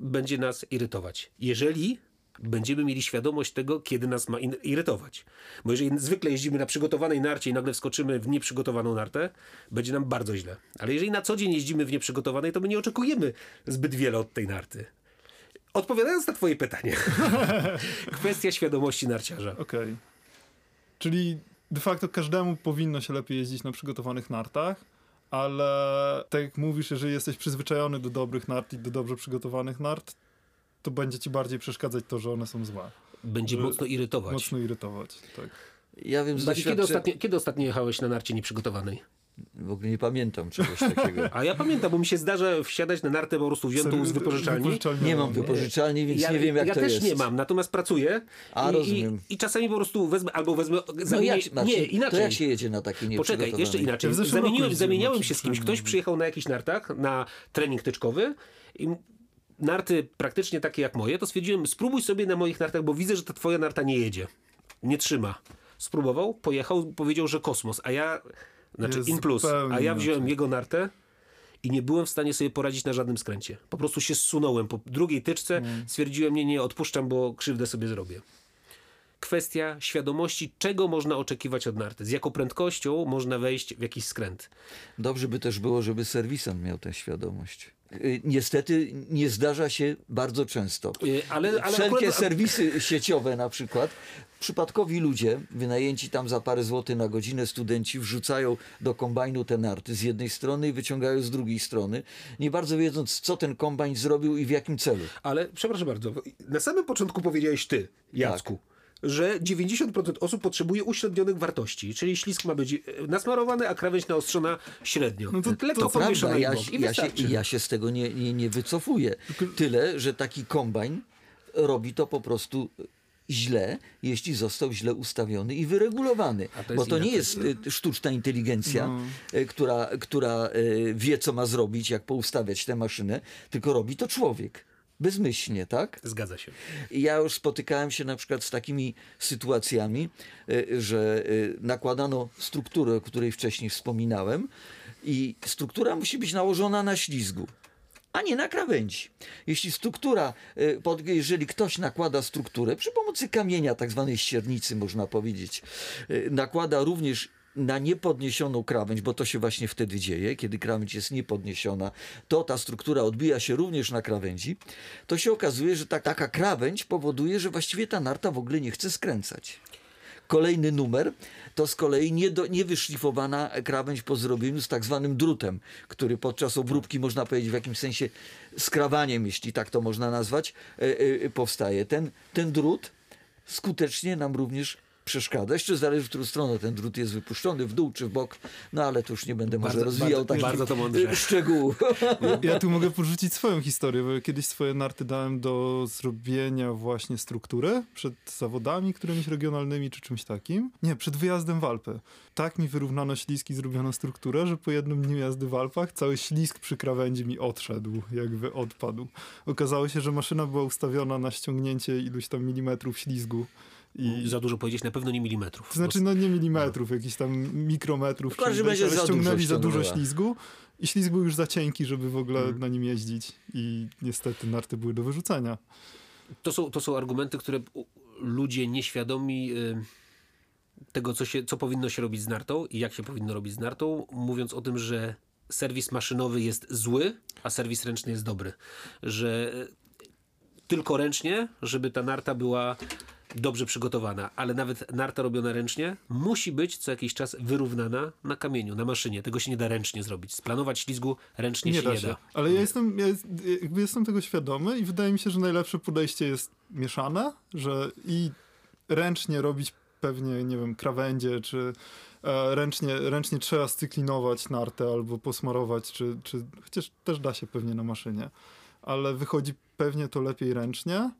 [0.00, 1.30] będzie nas irytować.
[1.38, 1.98] Jeżeli
[2.40, 5.24] będziemy mieli świadomość tego, kiedy nas ma irytować.
[5.64, 9.30] Bo jeżeli zwykle jeździmy na przygotowanej narcie i nagle wskoczymy w nieprzygotowaną nartę,
[9.70, 10.56] będzie nam bardzo źle.
[10.78, 13.32] Ale jeżeli na co dzień jeździmy w nieprzygotowanej, to my nie oczekujemy
[13.66, 14.84] zbyt wiele od tej narty.
[15.74, 16.96] Odpowiadając na twoje pytanie.
[18.12, 19.56] Kwestia świadomości narciarza.
[19.58, 19.96] Okej.
[20.98, 21.38] Czyli
[21.70, 24.84] de facto każdemu powinno się lepiej jeździć na przygotowanych nartach,
[25.30, 30.14] ale tak jak mówisz, jeżeli jesteś przyzwyczajony do dobrych nart i do dobrze przygotowanych nart,
[30.82, 32.90] to będzie ci bardziej przeszkadzać to, że one są złe.
[33.24, 34.32] Będzie Że- mocno irytować.
[34.32, 35.48] Mocno irytować, tak.
[35.96, 39.02] Ja wiem z Basi, kiedy, ostatnio, kiedy ostatnio jechałeś na narcie nieprzygotowanej?
[39.54, 41.28] w ogóle nie pamiętam czegoś takiego.
[41.36, 44.78] A ja pamiętam, bo mi się zdarza wsiadać na nartę po prostu wziętą z wypożyczalni.
[45.02, 47.06] Nie mam wypożyczalni, więc ja, nie wiem jak ja to też jest.
[47.06, 48.20] nie mam, natomiast pracuję.
[48.52, 49.18] A, i, rozumiem.
[49.28, 50.76] I, I czasami po prostu wezmę, albo wezmę.
[50.76, 52.20] No Zamienię, jak, Marcin, nie, to inaczej.
[52.20, 54.10] jak się jedzie na taki Poczekaj, jeszcze inaczej.
[54.10, 55.60] Ja Zamieniłem, zamieniałem się z kimś.
[55.60, 58.34] Ktoś przyjechał na jakichś nartach, na trening tyczkowy
[58.78, 58.88] i
[59.60, 63.22] narty praktycznie takie jak moje, to stwierdziłem, spróbuj sobie na moich nartach, bo widzę, że
[63.22, 64.26] ta twoja narta nie jedzie.
[64.82, 65.42] Nie trzyma.
[65.78, 68.22] Spróbował, pojechał, powiedział, że kosmos, a ja,
[68.78, 70.88] znaczy Jest in plus, a ja wziąłem jego nartę
[71.62, 73.56] i nie byłem w stanie sobie poradzić na żadnym skręcie.
[73.70, 74.68] Po prostu się zsunąłem.
[74.68, 75.84] Po drugiej tyczce Mm.
[75.88, 78.20] stwierdziłem, nie, nie, odpuszczam, bo krzywdę sobie zrobię.
[79.20, 82.04] Kwestia świadomości, czego można oczekiwać od narty.
[82.04, 84.50] Z jaką prędkością można wejść w jakiś skręt.
[84.98, 87.70] Dobrze by też było, żeby serwisant miał tę świadomość.
[87.92, 90.92] Y, Niestety nie zdarza się bardzo często.
[91.06, 93.90] Y, Ale, ale Wszelkie akurat, serwisy sieciowe na przykład,
[94.40, 99.94] przypadkowi ludzie, wynajęci tam za parę złotych na godzinę studenci, wrzucają do kombajnu te narty
[99.94, 102.02] z jednej strony i wyciągają z drugiej strony,
[102.40, 105.04] nie bardzo wiedząc, co ten kombajn zrobił i w jakim celu.
[105.22, 106.12] ale przepraszam bardzo,
[106.48, 108.58] na samym początku powiedziałeś ty, Jacku,
[109.02, 114.58] że 90% osób potrzebuje uśrednionych wartości, czyli ślisk ma być e, nasmarowany, a krawędź naostrzona
[114.84, 115.30] średnio.
[115.32, 118.32] No to- Lekko to prawda, i ja, ja, się, ja się z tego nie, nie,
[118.32, 119.14] nie wycofuję.
[119.56, 121.00] Tyle, że taki kombajn
[121.54, 122.68] robi to po prostu
[123.30, 126.48] źle, jeśli został źle ustawiony i wyregulowany.
[126.68, 129.00] To Bo to nie jest y, sztuczna inteligencja, No.
[129.34, 130.48] y, która, która
[130.94, 134.64] wie, co ma zrobić, jak poustawiać tę maszynę, tylko robi to człowiek.
[135.00, 136.00] Bezmyślnie, tak?
[136.02, 136.52] Zgadza się.
[136.90, 140.08] Ja już spotykałem się na przykład z takimi sytuacjami,
[140.50, 144.48] y, że y, nakładano strukturę, o której wcześniej wspominałem,
[145.04, 147.46] i struktura musi być nałożona na ślizgu.
[148.12, 149.08] A nie na krawędzi.
[149.46, 150.32] Jeśli struktura,
[150.82, 155.62] pod- jeżeli ktoś nakłada strukturę przy pomocy kamienia, tak zwanej ściernicy, można powiedzieć,
[156.30, 161.90] nakłada również na niepodniesioną krawędź, bo to się właśnie wtedy dzieje, kiedy krawędź jest niepodniesiona,
[162.28, 164.56] to ta struktura odbija się również na krawędzi,
[165.06, 168.70] to się okazuje, że ta, taka krawędź powoduje, że właściwie ta narta w ogóle nie
[168.70, 169.60] chce skręcać.
[170.26, 171.12] Kolejny numer
[171.54, 177.00] to z kolei niedo, niewyszlifowana krawędź po zrobieniu z tak zwanym drutem, który podczas obróbki,
[177.00, 178.08] można powiedzieć, w jakimś sensie
[178.58, 181.86] skrawaniem, jeśli tak to można nazwać, e, e, powstaje.
[181.86, 182.90] Ten, ten drut
[183.46, 184.78] skutecznie nam również
[185.10, 185.54] przeszkadza.
[185.54, 188.38] Jeszcze zależy, w którą stronę ten drut jest wypuszczony, w dół czy w bok,
[188.72, 191.80] no ale to już nie będę może Bardzo- rozwijał bardzo- takich bardzo e, szczegółów.
[192.42, 197.82] Ja tu mogę porzucić swoją historię, bo kiedyś swoje narty dałem do zrobienia właśnie struktury
[197.94, 200.70] przed zawodami którymiś regionalnymi czy czymś takim.
[200.82, 202.00] Nie, przed wyjazdem w Alpy.
[202.34, 206.58] Tak mi wyrównano śliski, zrobiono strukturę, że po jednym dniu jazdy w Alpach cały ślisk
[206.58, 209.06] przy krawędzi mi odszedł, jakby odpadł.
[209.46, 213.46] Okazało się, że maszyna była ustawiona na ściągnięcie iluś tam milimetrów ślizgu
[213.94, 215.68] I Za dużo powiedzieć, na pewno nie milimetrów.
[215.68, 217.32] to znaczy, no nie milimetrów, jakichś tam
[217.66, 220.36] mikrometrów, W każdym razie za dużo ściągnęli za dużo ślizgu
[220.78, 222.58] i ślizg był już za cienki, żeby w ogóle Mhm.
[222.58, 225.58] na nim jeździć i niestety narty były do wyrzucenia.
[226.42, 227.60] To są, to są argumenty, które
[228.20, 229.84] ludzie nieświadomi y,
[230.92, 233.58] tego, co, się, co powinno się robić z nartą i jak się powinno robić z
[233.58, 235.14] nartą, mówiąc o tym, że
[235.52, 238.52] serwis maszynowy jest zły, a serwis ręczny jest dobry.
[239.02, 239.68] Że y,
[240.68, 242.76] tylko ręcznie, żeby ta narta była
[243.34, 248.74] dobrze przygotowana, ale nawet narta robiona ręcznie musi być co jakiś czas wyrównana na kamieniu,
[248.74, 249.22] na maszynie.
[249.22, 250.34] Tego się nie da ręcznie zrobić.
[250.34, 252.16] Splanować ślizgu ręcznie się nie da.
[252.34, 253.26] Ale ja jestem, ja jest,
[253.62, 258.30] jakby jestem tego świadomy i wydaje mi się, że najlepsze podejście jest mieszane, że i
[258.88, 261.72] ręcznie robić pewnie, nie wiem, krawędzie, czy
[262.22, 267.74] e, ręcznie, ręcznie trzeba styklinować nartę albo posmarować, czy, czy chociaż też da się pewnie
[267.74, 268.30] na maszynie,
[268.82, 271.10] ale wychodzi pewnie to lepiej ręcznie.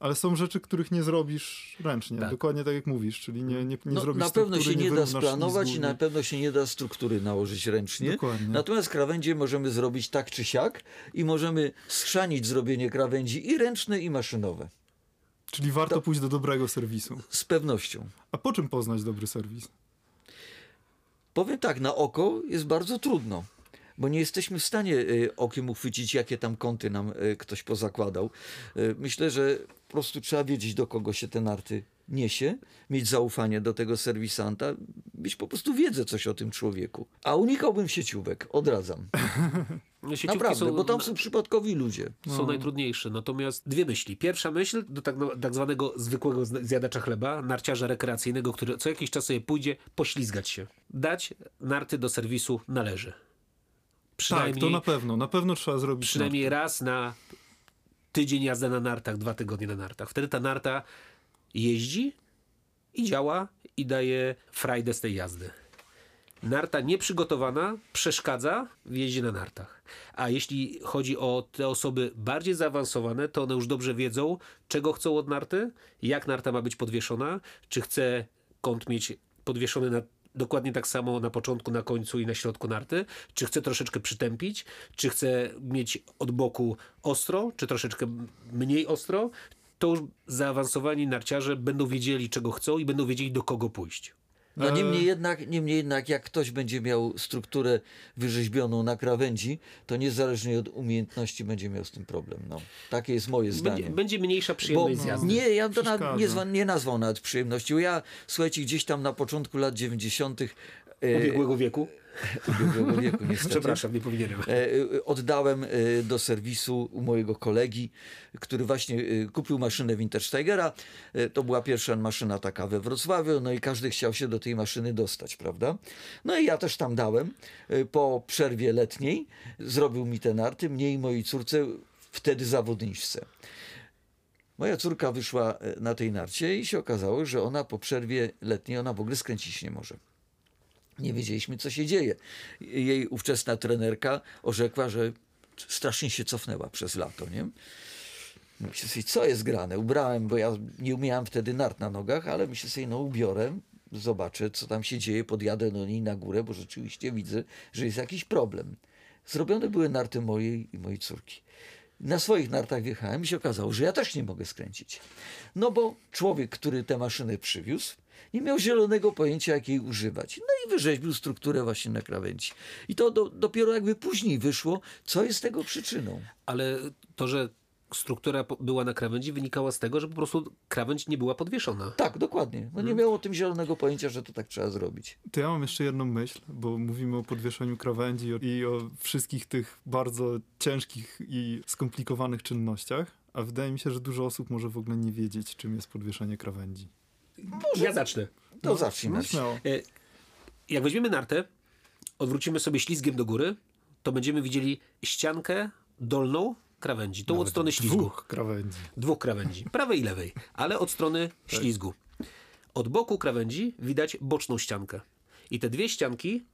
[0.00, 2.18] Ale są rzeczy, których nie zrobisz ręcznie.
[2.18, 2.30] Tak.
[2.30, 4.96] Dokładnie tak jak mówisz, czyli nie, nie, nie No, zrobisz na pewno się struktury, nie
[4.96, 8.12] da splanować i na nie- pewno się nie da struktury nałożyć ręcznie.
[8.12, 8.48] Dokładnie.
[8.48, 10.82] Natomiast krawędzie możemy zrobić tak czy siak
[11.14, 14.68] i możemy schrzanić zrobienie krawędzi i ręczne i maszynowe.
[15.50, 17.20] Czyli warto pójść do dobrego serwisu.
[17.30, 18.06] Z pewnością.
[18.32, 19.68] A po czym poznać dobry serwis?
[21.34, 23.44] Powiem tak, na oko jest bardzo trudno,
[24.00, 28.30] bo nie jesteśmy w stanie y, okiem uchwycić, jakie tam kąty nam y, ktoś pozakładał.
[28.76, 29.58] Y, Myślę, że
[29.88, 32.58] po prostu trzeba wiedzieć, do kogo się te narty niesie,
[32.90, 34.66] mieć zaufanie do tego serwisanta,
[35.14, 37.06] mieć po prostu wiedzę coś o tym człowieku.
[37.24, 39.06] A unikałbym sieciówek, odradzam.
[40.02, 42.10] Sieciówki Naprawdę, są- bo tam są przypadkowi ludzie.
[42.28, 43.10] są najtrudniejsze.
[43.10, 44.16] Natomiast dwie myśli.
[44.16, 49.24] Pierwsza myśl do tak, tak zwanego zwykłego zjadacza chleba, narciarza rekreacyjnego, który co jakiś czas
[49.24, 50.66] sobie pójdzie poślizgać się.
[50.90, 53.12] Dać narty do serwisu należy.
[54.20, 55.16] Tak, Przynajmniej, to na pewno.
[55.16, 56.08] Na pewno trzeba zrobić.
[56.08, 57.14] przynajmniej raz na
[58.12, 60.10] tydzień jazda na nartach, dwa tygodnie na nartach.
[60.10, 60.82] Wtedy ta narta
[61.54, 62.12] jeździ
[62.94, 65.50] i działa i daje frajdę z tej jazdy.
[66.42, 69.82] Narta nieprzygotowana przeszkadza w jeździe na nartach.
[70.14, 75.16] A jeśli chodzi o te osoby bardziej zaawansowane, to one już dobrze wiedzą, czego chcą
[75.16, 75.70] od narty,
[76.02, 78.24] jak narta ma być podwieszona, czy chce
[78.60, 79.12] kąt mieć
[79.44, 80.02] podwieszony na,
[80.34, 84.64] dokładnie tak samo na początku, na końcu i na środku narty, czy chce troszeczkę przytępić,
[84.96, 88.06] czy chce mieć od boku ostro, czy troszeczkę
[88.52, 89.30] mniej ostro.
[89.78, 94.14] To już zaawansowani narciarze będą wiedzieli, czego chcą i będą wiedzieli, do kogo pójść.
[94.60, 97.80] No niemniej jednak, niemniej jednak, jak ktoś będzie miał strukturę
[98.16, 102.40] wyrzeźbioną na krawędzi, to niezależnie od umiejętności będzie miał z tym problem.
[102.48, 103.76] No, takie jest moje zdanie.
[103.76, 105.26] Będzie, będzie mniejsza Bo przyjemność z jazdy.
[105.26, 107.78] nie, ja to na, nie, zwa, nie nazwał nawet przyjemnością.
[107.78, 110.40] Ja, słuchajcie, gdzieś tam na początku lat 90.
[111.00, 111.88] E, ubiegłego wieku.
[112.48, 113.50] ubiegłego wieku niestety.
[113.50, 114.40] Przepraszam, nie powinienem.
[114.40, 115.68] E, e, oddałem e,
[116.02, 117.90] do serwisu u mojego kolegi,
[118.40, 120.72] który właśnie kupił maszynę Wintersteigera.
[121.32, 124.92] To była pierwsza maszyna taka we Wrocławiu, no i każdy chciał się do tej maszyny
[124.92, 125.76] dostać, prawda?
[126.24, 127.32] No i ja też tam dałem.
[127.92, 129.26] Po przerwie letniej
[129.58, 131.66] zrobił mi te narty, mnie i mojej córce,
[132.12, 133.24] wtedy zawodniczce.
[134.58, 138.92] Moja córka wyszła na tej narcie i się okazało, że ona po przerwie letniej, ona
[138.92, 139.96] w ogóle skręcić nie może.
[141.00, 142.14] Nie wiedzieliśmy, co się dzieje.
[142.60, 145.12] Jej ówczesna trenerka orzekła, że
[145.56, 147.48] strasznie się cofnęła przez lato, nie?
[148.60, 149.78] Myślę sobie, co jest grane?
[149.78, 153.58] Ubrałem, bo ja nie umiałem wtedy nart na nogach, ale myślę sobie, no ubiorę,
[153.92, 157.96] zobaczę, co tam się dzieje, podjadę do niej na górę, bo rzeczywiście widzę, że jest
[157.96, 158.76] jakiś problem.
[159.26, 161.42] Zrobione były narty mojej i mojej córki.
[162.00, 165.00] Na swoich nartach wjechałem i się okazało, że ja też nie mogę skręcić.
[165.56, 167.94] No bo człowiek, który tę maszynę przywiózł,
[168.34, 170.36] nie miał zielonego pojęcia, jak jej używać.
[170.38, 172.50] No i wyrzeźbił strukturę właśnie na krawędzi.
[172.88, 176.20] I to do, dopiero jakby później wyszło, co jest tego przyczyną.
[176.46, 176.78] Ale
[177.16, 177.48] to, że
[177.94, 181.90] struktura była na krawędzi, wynikało z tego, że po prostu krawędź nie była podwieszona.
[181.90, 182.70] Tak, dokładnie.
[182.74, 185.18] No nie miał o tym zielonego pojęcia, że to tak trzeba zrobić.
[185.32, 188.90] To ja mam jeszcze jedną myśl, bo mówimy o podwieszeniu krawędzi i o- i o
[188.98, 194.68] wszystkich tych bardzo ciężkich i skomplikowanych czynnościach, a wydaje mi się, że dużo osób może
[194.68, 196.88] w ogóle nie wiedzieć, czym jest podwieszenie krawędzi.
[197.76, 198.26] Ja zacznę.
[198.62, 199.30] To zacznij No Marcin.
[199.30, 199.52] śmiało.
[199.54, 199.58] E,
[200.68, 201.44] Jak weźmiemy nartę,
[202.18, 203.56] odwrócimy sobie ślizgiem do góry,
[204.02, 207.96] to będziemy widzieli ściankę dolną krawędzi, tą od strony ślizgu.
[207.96, 208.78] Dwóch krawędzi.
[208.96, 211.94] Dwóch krawędzi, prawej i lewej, ale od strony ślizgu.
[212.74, 215.00] Od boku krawędzi widać boczną ściankę.
[215.50, 216.44] I te dwie ścianki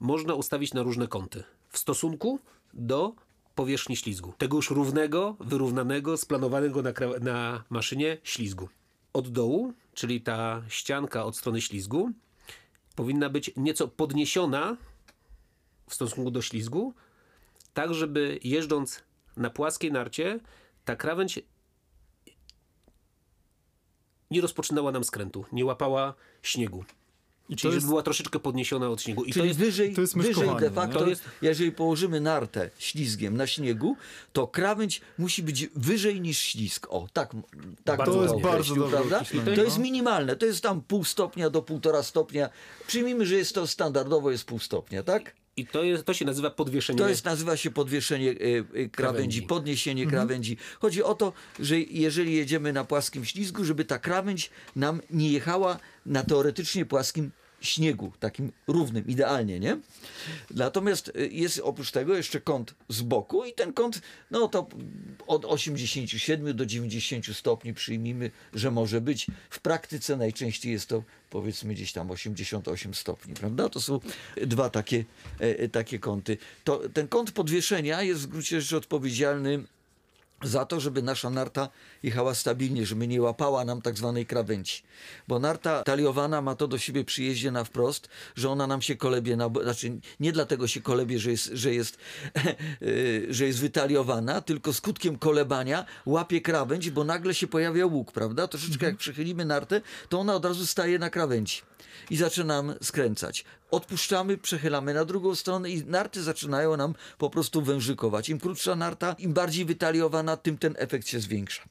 [0.00, 2.38] można ustawić na różne kąty w stosunku
[2.74, 3.14] do
[3.54, 4.32] powierzchni ślizgu.
[4.38, 8.68] Tego już równego, wyrównanego, splanowanego na, na maszynie ślizgu.
[9.12, 12.10] Od dołu, czyli ta ścianka od strony ślizgu,
[12.96, 14.76] powinna być nieco podniesiona
[15.88, 16.94] w stosunku do ślizgu,
[17.74, 19.02] tak żeby jeżdżąc
[19.36, 20.40] na płaskiej narcie,
[20.84, 21.40] ta krawędź
[24.30, 26.84] nie rozpoczynała nam skrętu, nie łapała śniegu.
[27.50, 29.24] I Czyli to jest, żeby była troszeczkę podniesiona od śniegu.
[29.24, 30.98] I Czyli to jest, wyżej, to jest wyżej de facto?
[30.98, 33.96] To jest- jeżeli położymy nartę ślizgiem na śniegu,
[34.32, 36.86] to krawędź musi być wyżej niż ślizg.
[36.90, 37.32] O, tak,
[37.84, 39.20] tak Bardzo bym jest to bardzo prawda?
[39.20, 39.62] To no.
[39.62, 42.50] jest minimalne, to jest tam pół stopnia do półtora stopnia.
[42.86, 45.34] Przyjmijmy, że jest to standardowo jest pół stopnia, tak?
[45.56, 46.98] I to, jest, to się nazywa podwieszenie.
[46.98, 48.34] To jest, nazywa się podwieszenie e, e,
[48.64, 49.42] krawędzi, Krawędzi.
[49.42, 50.56] podniesienie krawędzi.
[50.80, 55.78] Chodzi o to, że jeżeli jedziemy na płaskim ślizgu, żeby ta krawędź nam nie jechała
[56.06, 57.30] na teoretycznie płaskim
[57.60, 59.78] śniegu, takim równym, idealnie, nie?
[60.50, 64.68] Natomiast e, jest oprócz tego jeszcze kąt z boku i ten kąt, no to
[65.26, 69.26] od 87 do 90 stopni przyjmijmy, że może być.
[69.50, 73.68] W praktyce najczęściej jest to powiedzmy gdzieś tam 88 stopni, prawda?
[73.68, 74.00] To są
[74.36, 75.04] dwa takie,
[75.38, 76.38] e, takie kąty.
[76.64, 79.64] To, ten kąt podwieszenia jest w gruncie rzeczy odpowiedzialny
[80.42, 81.68] za to, żeby nasza narta
[82.02, 84.82] jechała stabilnie, żeby nie łapała nam tak zwanej krawędzi.
[85.28, 88.96] Bo narta taliowana ma to do siebie przy jeździe na wprost, że ona nam się
[88.96, 91.98] kolebie, na, znaczy nie dlatego się kolebie, że jest, że jest,
[92.80, 98.48] yy, że jest wytaliowana, tylko skutkiem kolebania łapie krawędź, bo nagle się pojawia łuk, prawda?
[98.48, 101.69] Troszeczkę jak przychylimy nartę, to ona od razu staje na krawędzi
[102.10, 103.44] i zaczynam skręcać.
[103.70, 108.28] Odpuszczamy, przechylamy na drugą stronę i narty zaczynają nam po prostu wężykować.
[108.28, 111.62] Im krótsza narta, im bardziej wytaliowana, tym ten efekt się zwiększa.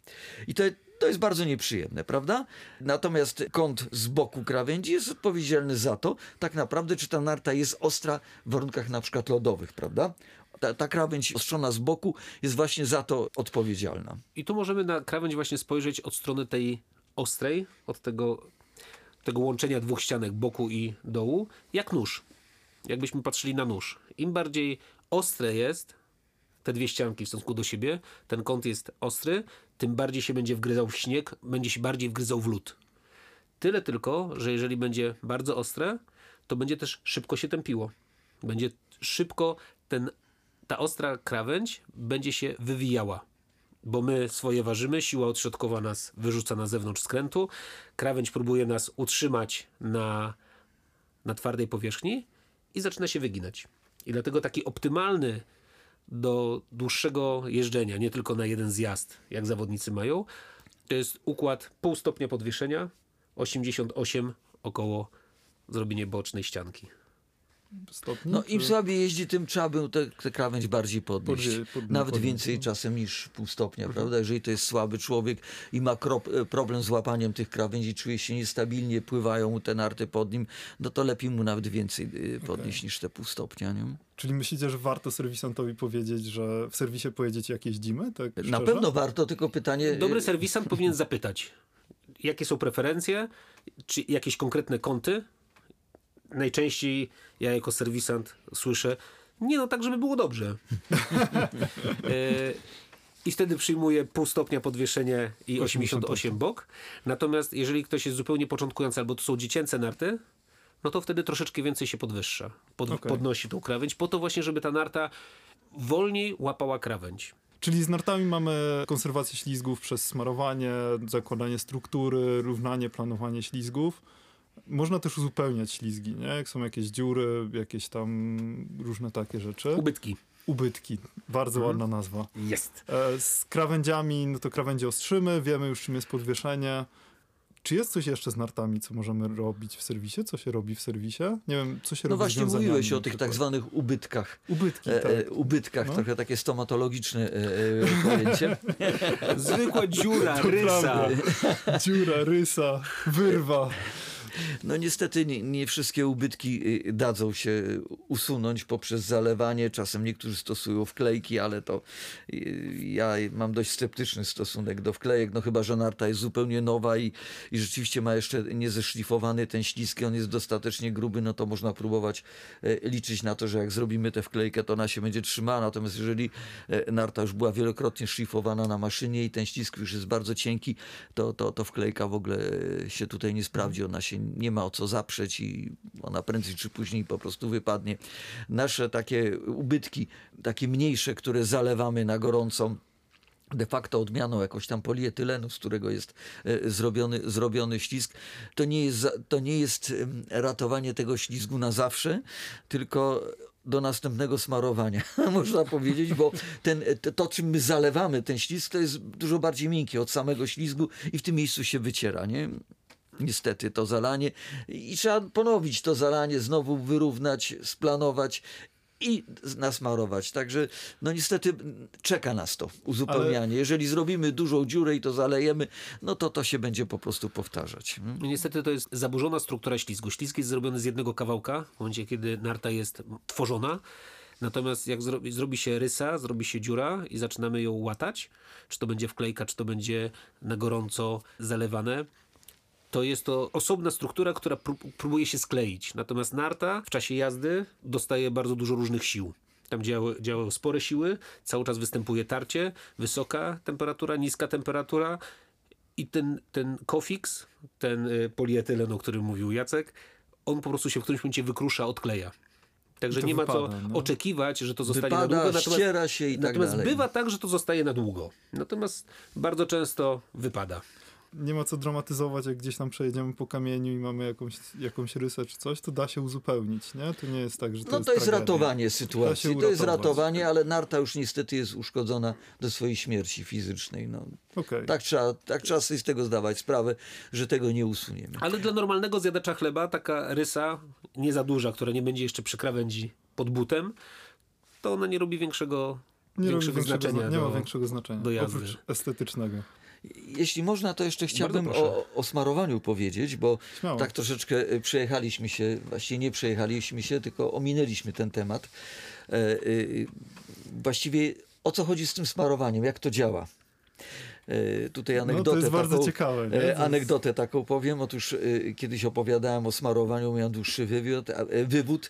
[0.48, 0.64] I to,
[1.00, 2.46] to jest bardzo nieprzyjemne, prawda?
[2.82, 7.78] Natomiast kąt z boku krawędzi jest odpowiedzialny za to, tak naprawdę, czy ta narta jest
[7.80, 10.14] ostra w warunkach na przykład lodowych, prawda?
[10.60, 14.18] Ta, ta krawędź ostrzona z boku jest właśnie za to odpowiedzialna.
[14.36, 16.82] I tu możemy na krawędź właśnie spojrzeć od strony tej
[17.16, 18.48] ostrej, od tego,
[19.30, 22.26] tego łączenia dwóch ścianek boku i dołu, jak nóż.
[22.88, 24.00] Jakbyśmy patrzyli na nóż.
[24.18, 24.78] Im bardziej
[25.10, 25.94] ostre jest
[26.64, 29.44] te dwie ścianki w stosunku do siebie, ten kąt jest ostry,
[29.78, 32.76] tym bardziej się będzie wgryzał w śnieg, będzie się bardziej wgryzał w lód.
[33.60, 35.98] Tyle tylko, że jeżeli będzie bardzo ostre,
[36.48, 37.92] to będzie też szybko się tępiło.
[38.44, 38.70] Będzie
[39.02, 39.56] szybko
[39.88, 40.10] ten,
[40.68, 43.29] ta ostra krawędź będzie się wywijała.
[43.84, 47.50] Bo my swoje ważymy, siła odśrodkowa nas wyrzuca na zewnątrz skrętu,
[47.96, 50.34] krawędź próbuje nas utrzymać na,
[51.26, 52.28] na twardej powierzchni
[52.76, 53.68] i zaczyna się wyginać.
[54.06, 55.42] I dlatego taki optymalny
[56.08, 60.26] do dłuższego jeżdżenia, nie tylko na jeden zjazd, jak zawodnicy mają,
[60.88, 62.90] to jest układ pół stopnia podwieszenia,
[63.36, 65.10] 88 około
[65.70, 66.88] zrobienie bocznej ścianki.
[67.92, 71.48] Stopni, No im słabiej jeździ, tym trzeba by tę tę krawędź bardziej podnieść.
[71.50, 72.62] Podnie- pod- Nawet podnieść, więcej no.
[72.64, 74.18] czasem niż pół stopnia, prawda?
[74.18, 75.38] Jeżeli to jest słaby człowiek
[75.74, 79.76] i ma krop, e, problem z łapaniem tych krawędzi, czuje się niestabilnie, pływają mu te
[79.76, 80.48] narty pod nim,
[80.80, 83.86] no to lepiej mu nawet więcej e, podnieść niż te pół stopnia, nie?
[84.16, 88.12] Czyli myślicie, że warto serwisantowi powiedzieć, że w serwisie pojedziecie jak jeździmy?
[88.12, 88.60] Tak Na szczerze?
[88.74, 89.94] pewno warto, tylko pytanie...
[89.96, 91.52] Dobry e, serwisant powinien zapytać,
[92.24, 93.28] jakie są preferencje,
[93.86, 95.24] czy jakieś konkretne kąty.
[96.32, 98.98] Najczęściej ja jako serwisant słyszę,
[99.42, 100.56] nie no tak, żeby było dobrze.
[102.04, 102.54] E,
[103.26, 106.68] I wtedy przyjmuję pół stopnia podwieszenie i 88 bok.
[107.06, 110.20] Natomiast jeżeli ktoś jest zupełnie początkujący albo to są dziecięce narty,
[110.84, 112.50] no to wtedy troszeczkę więcej się podwyższa.
[112.78, 113.10] Pod, Okej.
[113.10, 115.10] Podnosi tą krawędź, po to właśnie, żeby ta narta
[115.72, 117.36] wolniej łapała krawędź.
[117.60, 120.72] Czyli z nartami mamy konserwację ślizgów przez smarowanie,
[121.08, 124.02] zakładanie struktury, równanie, planowanie ślizgów.
[124.68, 126.28] Można też uzupełniać ślizgi, nie?
[126.28, 128.38] Jak są jakieś dziury, jakieś tam
[128.80, 129.76] różne takie rzeczy.
[129.76, 130.16] Ubytki.
[130.46, 130.98] Ubytki.
[131.30, 132.28] Bardzo ładna nazwa.
[132.36, 132.84] Jest.
[132.88, 136.86] E, z krawędziami, no to krawędzie ostrzymy, wiemy już czym jest podwieszenie.
[137.64, 140.24] Czy jest coś jeszcze z nartami, co możemy robić w serwisie?
[140.24, 141.24] Co się robi w serwisie?
[141.48, 144.40] Nie wiem, co się No robi właśnie mówiłeś o tych tak zwanych ubytkach.
[144.50, 145.12] Ubytki, E, tak.
[145.12, 145.94] e, ubytkach, No.
[145.94, 148.58] trochę takie stomatologiczne e, e, pojęcie.
[149.38, 150.82] Zwykła dziura, To rysa.
[150.82, 151.10] prawda.
[151.80, 153.70] Dziura, rysa, wyrwa.
[154.64, 157.64] No niestety nie, nie wszystkie ubytki y, dadzą się
[158.08, 159.70] usunąć poprzez zalewanie.
[159.70, 161.82] Czasem niektórzy stosują wklejki, ale to
[162.34, 166.98] y, ja mam dość sceptyczny stosunek do wklejek, no chyba, że narta jest zupełnie nowa
[166.98, 167.12] i,
[167.52, 172.24] i rzeczywiście ma jeszcze niezeszlifowany ten śliski, on jest dostatecznie gruby, no to można próbować
[172.84, 175.62] liczyć na to, że jak zrobimy tę wklejkę, to ona się będzie trzymała.
[175.62, 176.30] Natomiast jeżeli
[176.92, 180.76] narta już była wielokrotnie szlifowana na maszynie i ten ślisk już jest bardzo cienki,
[181.14, 182.38] to, to, to wklejka w ogóle
[182.88, 183.84] się tutaj nie sprawdzi.
[183.84, 187.98] Ona się nie ma o co zaprzeć i ona prędzej czy później po prostu wypadnie.
[188.50, 190.08] Nasze takie ubytki,
[190.44, 192.76] takie mniejsze, które zalewamy na gorąco,
[193.52, 196.14] de facto odmianą jakoś tam polietylenu, z którego jest
[196.46, 198.14] e, zrobiony, zrobiony ślizg,
[198.56, 199.94] to nie, jest, to nie jest
[200.30, 202.22] ratowanie tego ślizgu na zawsze,
[202.68, 203.24] tylko
[203.66, 206.32] do następnego smarowania, można powiedzieć, bo
[206.64, 206.84] ten,
[207.16, 211.18] to, czym my zalewamy ten ślizg, to jest dużo bardziej miękkie od samego ślizgu i
[211.18, 212.50] w tym miejscu się wyciera, nie?
[213.20, 214.32] Niestety to zalanie
[214.68, 218.44] i trzeba ponowić to zalanie, znowu wyrównać, splanować
[219.02, 219.24] i
[219.58, 220.32] nasmarować.
[220.32, 220.68] Także
[221.02, 221.54] no niestety
[222.02, 223.38] czeka nas to uzupełnianie.
[223.38, 223.56] Ale...
[223.56, 225.68] Jeżeli zrobimy dużą dziurę i to zalejemy,
[226.02, 227.96] no to to się będzie po prostu powtarzać.
[227.96, 228.18] Hmm?
[228.22, 230.12] No niestety to jest zaburzona struktura ślizgu.
[230.12, 233.80] Ślizg jest zrobiony z jednego kawałka, w momencie kiedy narta jest tworzona.
[234.42, 238.30] Natomiast jak zrobi, zrobi się rysa, zrobi się dziura i zaczynamy ją łatać,
[238.70, 242.06] czy to będzie wklejka, czy to będzie na gorąco zalewane,
[242.92, 244.58] to jest to osobna struktura, która
[244.98, 245.94] próbuje się skleić.
[245.94, 249.34] Natomiast narta w czasie jazdy dostaje bardzo dużo różnych sił.
[249.70, 255.18] Tam działają, działają spore siły, cały czas występuje tarcie, wysoka temperatura, niska temperatura
[255.98, 257.48] i ten, ten kofix,
[257.80, 259.94] ten y, polietylen, o którym mówił Jacek,
[260.46, 262.32] on po prostu się w którymś momencie wykrusza, odkleja.
[263.00, 263.96] Także nie wypada, ma co no.
[263.96, 265.60] oczekiwać, że to zostanie wypada, na długo.
[265.60, 266.88] Natomiast, się i tak natomiast dalej.
[266.88, 268.30] bywa tak, że to zostaje na długo.
[268.54, 270.82] Natomiast bardzo często wypada
[271.34, 275.46] nie ma co dramatyzować, jak gdzieś tam przejedziemy po kamieniu i mamy jakąś, jakąś rysę
[275.46, 277.14] czy coś, to da się uzupełnić, nie?
[277.14, 278.40] To nie jest tak, że to no, jest to jest tragedia.
[278.40, 284.08] ratowanie sytuacji, to jest ratowanie, ale narta już niestety jest uszkodzona do swojej śmierci fizycznej.
[284.08, 284.26] No.
[284.56, 284.86] Okay.
[284.86, 286.96] Tak, trzeba, tak trzeba sobie z tego zdawać sprawę,
[287.34, 288.34] że tego nie usuniemy.
[288.40, 290.80] Ale dla normalnego zjadacza chleba taka rysa
[291.18, 293.94] nie za duża, która nie będzie jeszcze przy krawędzi pod butem,
[294.82, 296.00] to ona nie robi większego,
[296.38, 297.30] nie większego, większego znaczenia.
[297.30, 298.58] Nie ma większego znaczenia, do jazdy.
[298.58, 299.58] oprócz estetycznego.
[300.38, 304.00] Jeśli można, to jeszcze chciałbym o, o smarowaniu powiedzieć, bo Śmiało.
[304.00, 308.70] tak troszeczkę e, przejechaliśmy się, właściwie nie przejechaliśmy się, tylko ominęliśmy ten temat.
[309.30, 309.58] E, e,
[310.84, 311.34] właściwie
[311.64, 313.48] o co chodzi z tym smarowaniem, jak to działa?
[314.94, 316.78] Tutaj anegdotę, no, to jest taką, bardzo ciekawe.
[316.78, 318.02] Anegdotę taką powiem.
[318.02, 318.36] Otóż
[318.78, 321.28] kiedyś opowiadałem o smarowaniu, miałem dłuższy wywód,
[321.68, 322.10] wywód,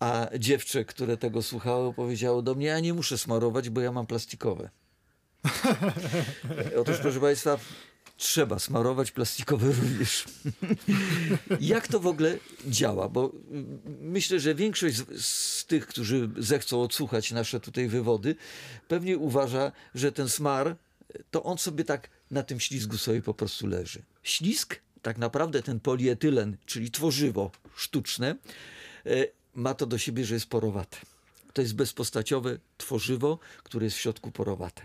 [0.00, 4.06] a dziewczę, które tego słuchało, powiedziało do mnie, ja nie muszę smarować, bo ja mam
[4.06, 4.70] plastikowe.
[6.80, 7.58] Otóż, proszę Państwa,
[8.16, 10.24] trzeba smarować plastikowe również.
[11.60, 13.08] Jak to w ogóle działa?
[13.08, 13.32] Bo
[14.00, 18.36] myślę, że większość z, z, tych, którzy zechcą odsłuchać nasze tutaj wywody,
[18.88, 20.76] pewnie uważa, że ten smar,
[21.30, 24.02] to on sobie tak na tym ślizgu sobie po prostu leży.
[24.22, 28.36] Ślizg, tak naprawdę ten polietylen, czyli tworzywo sztuczne,
[29.06, 30.96] e, ma to do siebie, że jest porowate.
[31.52, 34.82] To jest bezpostaciowe tworzywo, które jest w środku porowate.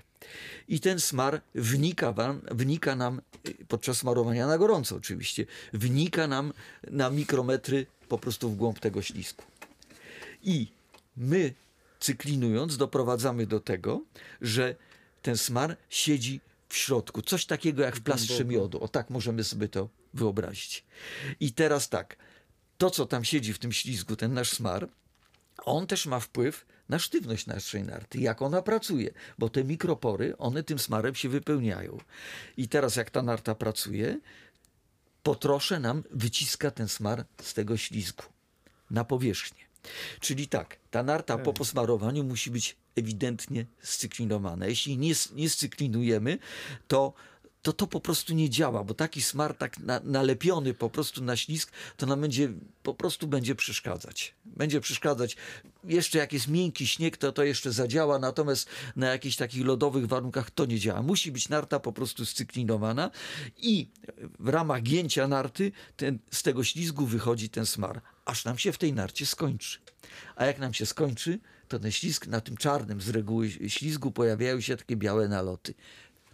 [0.67, 6.53] I ten smar wnika, wam, wnika nam y, podczas smarowania na gorąco oczywiście, wnika nam
[6.91, 9.43] na mikrometry po prostu w głąb tego ślisku.
[10.43, 10.67] I
[11.17, 11.53] my
[11.99, 14.01] cyklinując doprowadzamy do tego,
[14.41, 14.75] że
[15.21, 17.21] ten smar siedzi w środku.
[17.21, 18.83] Coś takiego jak w plastrze miodu.
[18.83, 20.83] O tak możemy sobie to wyobrazić.
[21.39, 22.17] I teraz tak,
[22.77, 24.89] to co tam siedzi w tym ślizgu, ten nasz smar,
[25.57, 30.63] on też ma wpływ na sztywność naszej narty, jak ona pracuje, bo te mikropory, one
[30.63, 31.97] tym smarem się wypełniają.
[32.57, 34.19] I teraz jak ta narta pracuje,
[35.23, 38.23] po trosze nam wyciska ten smar z tego ślizgu
[38.91, 39.65] na powierzchnię.
[40.19, 44.67] Czyli tak, ta narta po posmarowaniu musi być ewidentnie scyklinowana.
[44.67, 46.37] Jeśli nie, nie scyklinujemy,
[46.87, 47.13] to
[47.65, 51.36] to to po prostu nie działa, bo taki smar tak na, nalepiony po prostu na
[51.36, 52.49] ślisk, to nam będzie,
[52.84, 54.34] po prostu będzie przeszkadzać.
[54.45, 55.38] Będzie przeszkadzać.
[55.84, 60.51] Jeszcze jak jest miękki śnieg, to to jeszcze zadziała, natomiast na jakichś takich lodowych warunkach
[60.51, 61.01] to nie działa.
[61.01, 63.12] Musi być narta po prostu scyklinowana
[63.58, 63.89] i
[64.39, 68.78] w ramach gięcia narty ten, z tego ślizgu wychodzi ten smar, aż nam się w
[68.78, 69.80] tej narcie skończy.
[70.36, 74.62] A jak nam się skończy, to ten ślizg, na tym czarnym z reguły ślizgu pojawiają
[74.62, 75.73] się takie białe naloty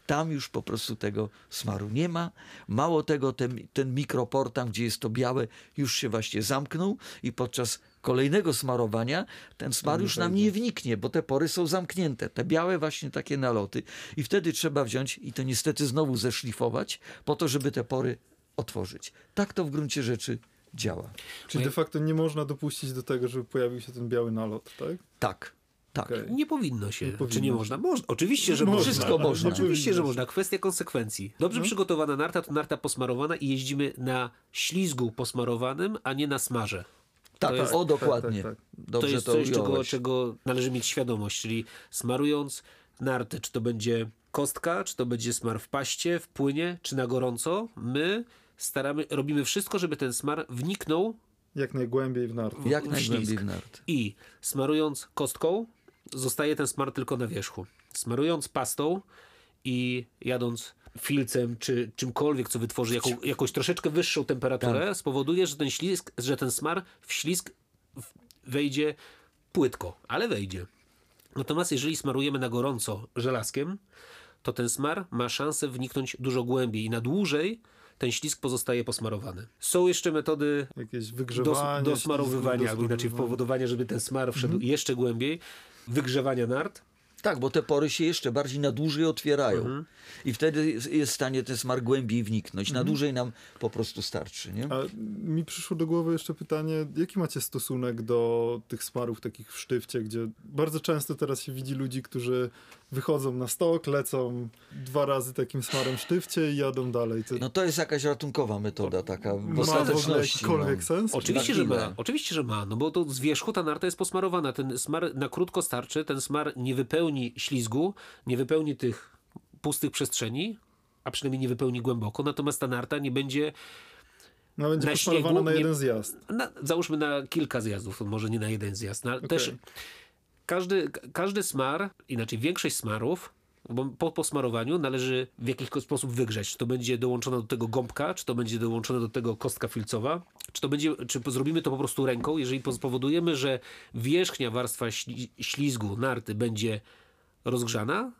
[0.05, 2.31] tam już po prostu tego smaru nie ma.
[2.67, 7.33] Mało tego, ten, ten mikropor tam, gdzie jest to białe, już się właśnie zamknął i
[7.33, 9.25] podczas kolejnego smarowania
[9.57, 12.29] ten smar już nam nie wniknie, bo te pory są zamknięte.
[12.29, 13.83] Te białe właśnie takie naloty
[14.17, 18.17] i wtedy trzeba wziąć i to niestety znowu zeszlifować po to, żeby te pory
[18.57, 19.13] otworzyć.
[19.33, 20.37] Tak to w gruncie rzeczy
[20.73, 21.09] działa.
[21.47, 24.97] Czyli de facto nie można dopuścić do tego, żeby pojawił się ten biały nalot, tak?
[25.19, 25.60] Tak.
[25.93, 26.05] Tak.
[26.05, 26.27] Okay.
[26.29, 27.05] Nie powinno się.
[27.05, 27.77] Nie powinno Czy nie można?
[27.77, 28.05] Można.
[28.07, 28.81] Oczywiście, że można.
[28.81, 29.49] Wszystko można.
[29.49, 30.25] Oczywiście, że można.
[30.25, 31.33] Kwestia konsekwencji.
[31.39, 31.65] Dobrze no.
[31.65, 36.85] przygotowana narta to narta posmarowana i jeździmy na ślizgu posmarowanym, a nie na smarze.
[37.39, 38.43] Tak, jest, o dokładnie.
[38.43, 38.85] Tak, tak, tak.
[38.91, 42.63] Dobrze to jest to coś, czego, czego należy mieć świadomość, czyli smarując
[42.99, 47.07] nartę, czy to będzie kostka, czy to będzie smar w paście, w płynie, czy na
[47.07, 48.23] gorąco, my
[48.57, 51.15] staramy, robimy wszystko, żeby ten smar wniknął
[51.55, 52.65] jak najgłębiej w nart.
[52.65, 53.81] Jak najgłębiej w nart.
[53.87, 55.65] I smarując kostką,
[56.13, 57.65] zostaje ten smar tylko na wierzchu.
[57.93, 59.01] Smarując pastą
[59.63, 64.97] i jadąc filcem czy czymkolwiek, co wytworzy jaką, jakąś troszeczkę wyższą temperaturę, tak.
[64.97, 67.51] spowoduje, że ten ślisk, że ten smar w ślisk
[68.47, 68.95] wejdzie
[69.51, 70.65] płytko, ale wejdzie.
[71.35, 73.77] Natomiast jeżeli smarujemy na gorąco żelazkiem,
[74.43, 77.61] to ten smar ma szansę wniknąć dużo głębiej i na dłużej
[77.97, 79.47] ten ślizg pozostaje posmarowany.
[79.59, 81.85] Są jeszcze metody Jakieś do, wygrzewanie.
[81.85, 83.23] do smarowywania, ślizgu, albo inaczej dosmarowywania.
[83.23, 85.39] powodowania, żeby ten smar wszedł jeszcze głębiej,
[85.87, 86.81] wygrzewania nart.
[87.21, 89.59] Tak, bo te pory się jeszcze bardziej na dłużej otwierają.
[89.59, 89.85] Mhm.
[90.25, 92.69] I wtedy jest- w stanie ten smar głębiej wniknąć.
[92.69, 92.85] Mhm.
[92.85, 94.53] Na dłużej nam po prostu starczy.
[94.53, 94.65] Nie?
[94.65, 94.83] A
[95.23, 100.01] mi przyszło do głowy jeszcze pytanie, jaki macie stosunek do tych smarów takich w sztywcie,
[100.01, 102.49] gdzie bardzo często teraz się widzi ludzi, którzy
[102.91, 107.23] wychodzą na stok, lecą dwa razy takim smarem w sztywcie i jadą dalej.
[107.23, 110.37] To No to jest jakaś ratunkowa metoda taka w ma w ogóle ostateczności.
[110.37, 110.85] jakikolwiek no.
[110.85, 111.15] sens?
[111.15, 111.79] Oczywiście, że chwilę.
[111.79, 111.93] ma.
[111.97, 114.53] Oczywiście, że ma, no bo to z wierzchu ta narta jest posmarowana.
[114.53, 117.93] Ten smar na krótko starczy, ten smar nie wypełni ślizgu,
[118.27, 119.17] nie wypełni tych
[119.61, 120.57] pustych przestrzeni,
[121.03, 123.53] a przynajmniej nie wypełni głęboko, natomiast ta narta nie będzie,
[124.57, 126.17] No będzie na posmarowana śniegu na nie- jeden zjazd.
[126.29, 129.05] na, załóżmy na kilka zjazdów, może nie na jeden zjazd.
[129.05, 129.51] Na, Też
[130.45, 133.33] każdy, ka- każdy smar, inaczej większość smarów,
[133.69, 136.49] bo po posmarowaniu należy w jakiś sposób wygrzać.
[136.51, 140.21] Czy to będzie dołączona do tego gąbka, czy to będzie dołączona do tego kostka filcowa,
[140.51, 142.37] czy to będzie, czy zrobimy to po prostu ręką.
[142.37, 143.59] Jeżeli spowodujemy, że
[143.93, 146.81] wierzchnia warstwa śli- ślizgu narty będzie
[147.45, 148.11] rozgrzana,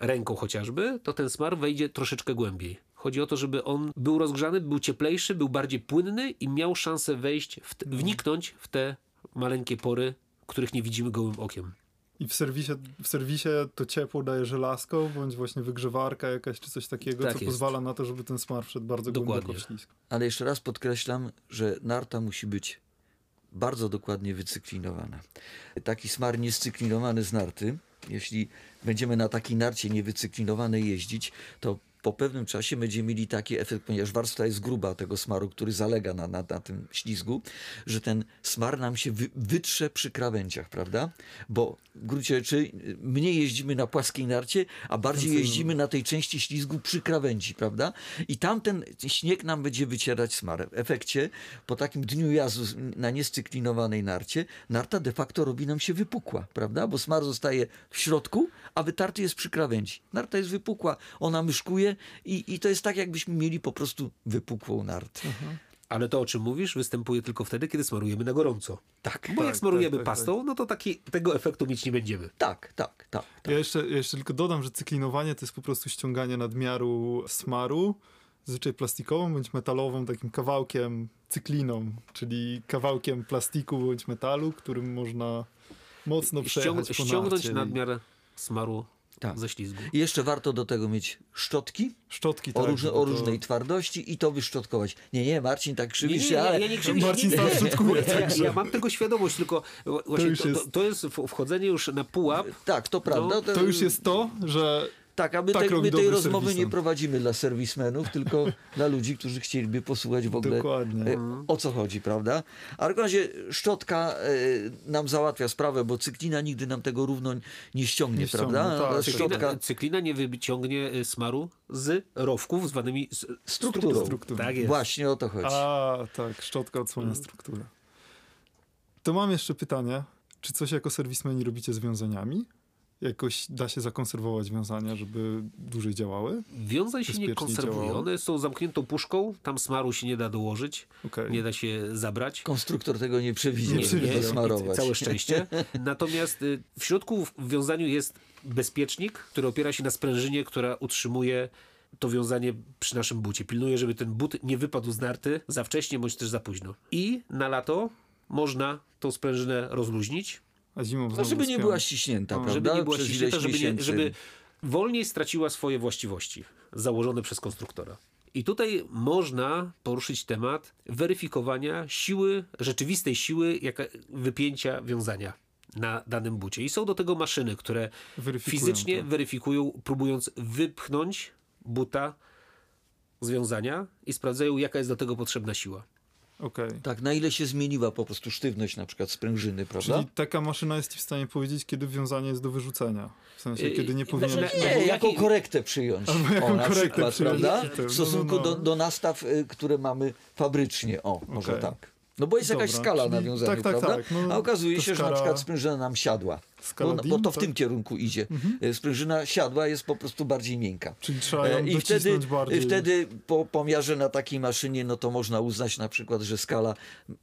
[0.00, 2.80] ręką chociażby, to ten smar wejdzie troszeczkę głębiej.
[2.94, 7.16] Chodzi o to, żeby on był rozgrzany, był cieplejszy, był bardziej płynny i miał szansę
[7.16, 8.96] wejść, w te, wniknąć w te
[9.34, 10.14] maleńkie pory,
[10.46, 11.72] których nie widzimy gołym okiem.
[12.20, 12.72] I w serwisie,
[13.02, 17.38] w serwisie to ciepło daje żelazko, bądź właśnie wygrzewarka jakaś, czy coś takiego, Tak co
[17.38, 17.44] jest.
[17.46, 19.42] pozwala na to, żeby ten smar wszedł bardzo Dokładnie.
[19.42, 19.88] głęboko w ślizg.
[20.08, 22.80] Ale jeszcze raz podkreślam, że narta musi być
[23.52, 25.20] bardzo dokładnie wycyklinowana.
[25.84, 27.78] Taki smar niescyklinowany z narty,
[28.08, 28.48] jeśli
[28.84, 34.12] będziemy na takiej narcie niewycyklinowanej jeździć, to po pewnym czasie będziemy mieli taki efekt, ponieważ
[34.12, 37.42] warstwa jest gruba tego smaru, który zalega na, na, na tym ślizgu,
[37.86, 41.10] że ten smar nam się wy, wytrze przy krawędziach, prawda?
[41.48, 46.02] Bo w gruncie rzeczy y, mniej jeździmy na płaskiej narcie, a bardziej jeździmy na tej
[46.02, 47.92] części ślizgu przy krawędzi, prawda?
[48.28, 50.68] I tamten śnieg nam będzie wycierać smar.
[50.70, 51.30] W efekcie,
[51.66, 52.64] po takim dniu jazdu
[52.96, 56.86] na niescyklinowanej narcie, narta de facto robi nam się wypukła, prawda?
[56.86, 60.00] Bo smar zostaje w środku, a wytarty jest przy krawędzi.
[60.12, 64.84] Narta jest wypukła, ona myszkuje i, i to jest tak, jakbyśmy mieli po prostu wypukłą
[64.84, 65.20] nartę.
[65.88, 68.78] Ale to, o czym mówisz, występuje tylko wtedy, kiedy smarujemy na gorąco.
[69.02, 71.92] Tak, Bo jak tak, smarujemy tak, tak, pastą, no to taki, tego efektu mieć nie
[71.92, 72.30] będziemy.
[72.38, 73.24] tak, tak, tak.
[73.46, 77.94] Ja jeszcze, jeszcze tylko dodam, że cyklinowanie to jest po prostu ściąganie nadmiaru smaru,
[78.44, 85.44] zazwyczaj plastikową bądź metalową, takim kawałkiem cykliną, czyli kawałkiem plastiku bądź metalu, którym można
[86.06, 88.00] mocno przejechać Ściąg- po ściągnąć nadmiar
[88.36, 88.84] smaru
[89.20, 89.38] Tak.
[89.38, 89.82] ze ślizgu.
[89.92, 94.12] I jeszcze warto do tego mieć szczotki Szczotki o, tak, różne, o to- różnej twardości
[94.12, 94.96] i to wyszczotkować.
[95.12, 96.60] Nie, nie, Marcin, tak krzywisz nie, się, nie, ale...
[96.60, 99.62] ja nie krzywię, Marcin nie, nie, szczotkuje, Ja, także- ja mam tego świadomość, tylko
[100.06, 102.46] właśnie już to, jest- to, to jest wchodzenie już na pułap.
[102.64, 103.42] Tak, to prawda.
[103.42, 107.32] To już jest to, że Tak, a my, tak my tej rozmowy nie prowadzimy dla
[107.32, 108.46] serwismenów, tylko
[108.76, 111.12] dla ludzi, którzy chcieliby posłuchać w ogóle Dokładnie.
[111.12, 112.42] e, o co chodzi, prawda?
[112.78, 117.34] A w każdym razie szczotka e, nam załatwia sprawę, bo cyklina nigdy nam tego równo
[117.74, 118.78] nie ściągnie, Nie ściągnie, prawda?
[118.78, 118.92] tak.
[118.92, 123.08] Ale Cyklina, Szczotka, cyklina nie wyciągnie y, smaru z rowków zwanymi
[123.46, 124.04] Strukturą.
[124.04, 124.38] Strukturą.
[124.38, 124.66] Tak jest.
[124.68, 125.46] właśnie o to chodzi.
[125.50, 127.64] A, tak, szczotka odsłania strukturę.
[129.02, 130.02] To mam jeszcze pytanie.
[130.40, 132.44] Czy coś jako serwismeni robicie z wiązaniami?
[133.00, 136.42] Jakoś da się zakonserwować wiązania, żeby dłużej działały?
[136.58, 137.98] Wiązań się nie działało.
[137.98, 141.30] One są zamkniętą puszką, tam smaru się nie da dołożyć, Okej.
[141.30, 142.42] nie da się zabrać.
[142.42, 144.22] Konstruktor tego nie przewidział, Nie żeby przewidział.
[144.22, 144.76] zasmarować.
[144.76, 145.46] Całe szczęście.
[145.80, 151.48] Natomiast y, w środku w wiązaniu jest bezpiecznik, który opiera się na sprężynie, która utrzymuje
[151.98, 153.44] to wiązanie przy naszym bucie.
[153.44, 156.74] Pilnuje, żeby ten but nie wypadł z narty za wcześnie bądź też za późno.
[156.90, 157.90] I na lato
[158.28, 160.42] można tą sprężynę rozluźnić,
[160.76, 162.52] A zimą No, żeby nie była ściśnięta, prawda?
[162.52, 164.12] żeby nie była Przez ściśnięta, żeby, nie, żeby
[164.62, 167.96] wolniej straciła swoje właściwości założone przez konstruktora.
[168.34, 175.32] I tutaj można poruszyć temat weryfikowania siły, rzeczywistej siły jaka, wypięcia wiązania
[175.76, 176.62] na danym bucie.
[176.62, 179.04] I są do tego maszyny, które Weryfikują fizycznie to.
[179.08, 181.32] weryfikują, próbując wypchnąć
[181.64, 182.14] buta
[183.20, 185.84] z wiązania i sprawdzają, jaka jest do tego potrzebna siła.
[186.40, 186.70] Okej.
[186.82, 189.94] Tak, na ile się zmieniła po prostu sztywność na przykład sprężyny, prawda?
[189.94, 193.10] Czyli taka maszyna jest w stanie powiedzieć, kiedy wiązanie jest do wyrzucenia.
[193.36, 194.40] W sensie, Yy, kiedy nie znaczy, powinien...
[194.40, 196.08] na- Nie, Jaki- jaką korektę przyjąć.
[196.08, 197.40] Albo jaką o, na korektę przykład, przyjąć.
[197.40, 197.62] prawda?
[197.78, 198.42] No, no, W stosunku no.
[198.42, 201.02] Do, do nastaw, y, które mamy fabrycznie.
[201.02, 201.62] O, może Okej.
[201.62, 201.90] tak.
[202.18, 203.96] No bo jest jakaś Dobra, skala czyli- na wiązaniu, tak, tak, prawda?
[203.96, 206.40] tak, no, A okazuje się, że na przykład sprężyna nam siadła.
[206.78, 207.44] Bo, bo to w tak?
[207.44, 208.26] tym kierunku idzie.
[208.60, 210.94] E, Sprężyna siadła jest po prostu bardziej miękka.
[211.00, 212.60] Czyli trzeba ją E, I wtedy, bardziej.
[212.60, 216.74] wtedy po pomiarze na takiej maszynie, no to można uznać na przykład, że skala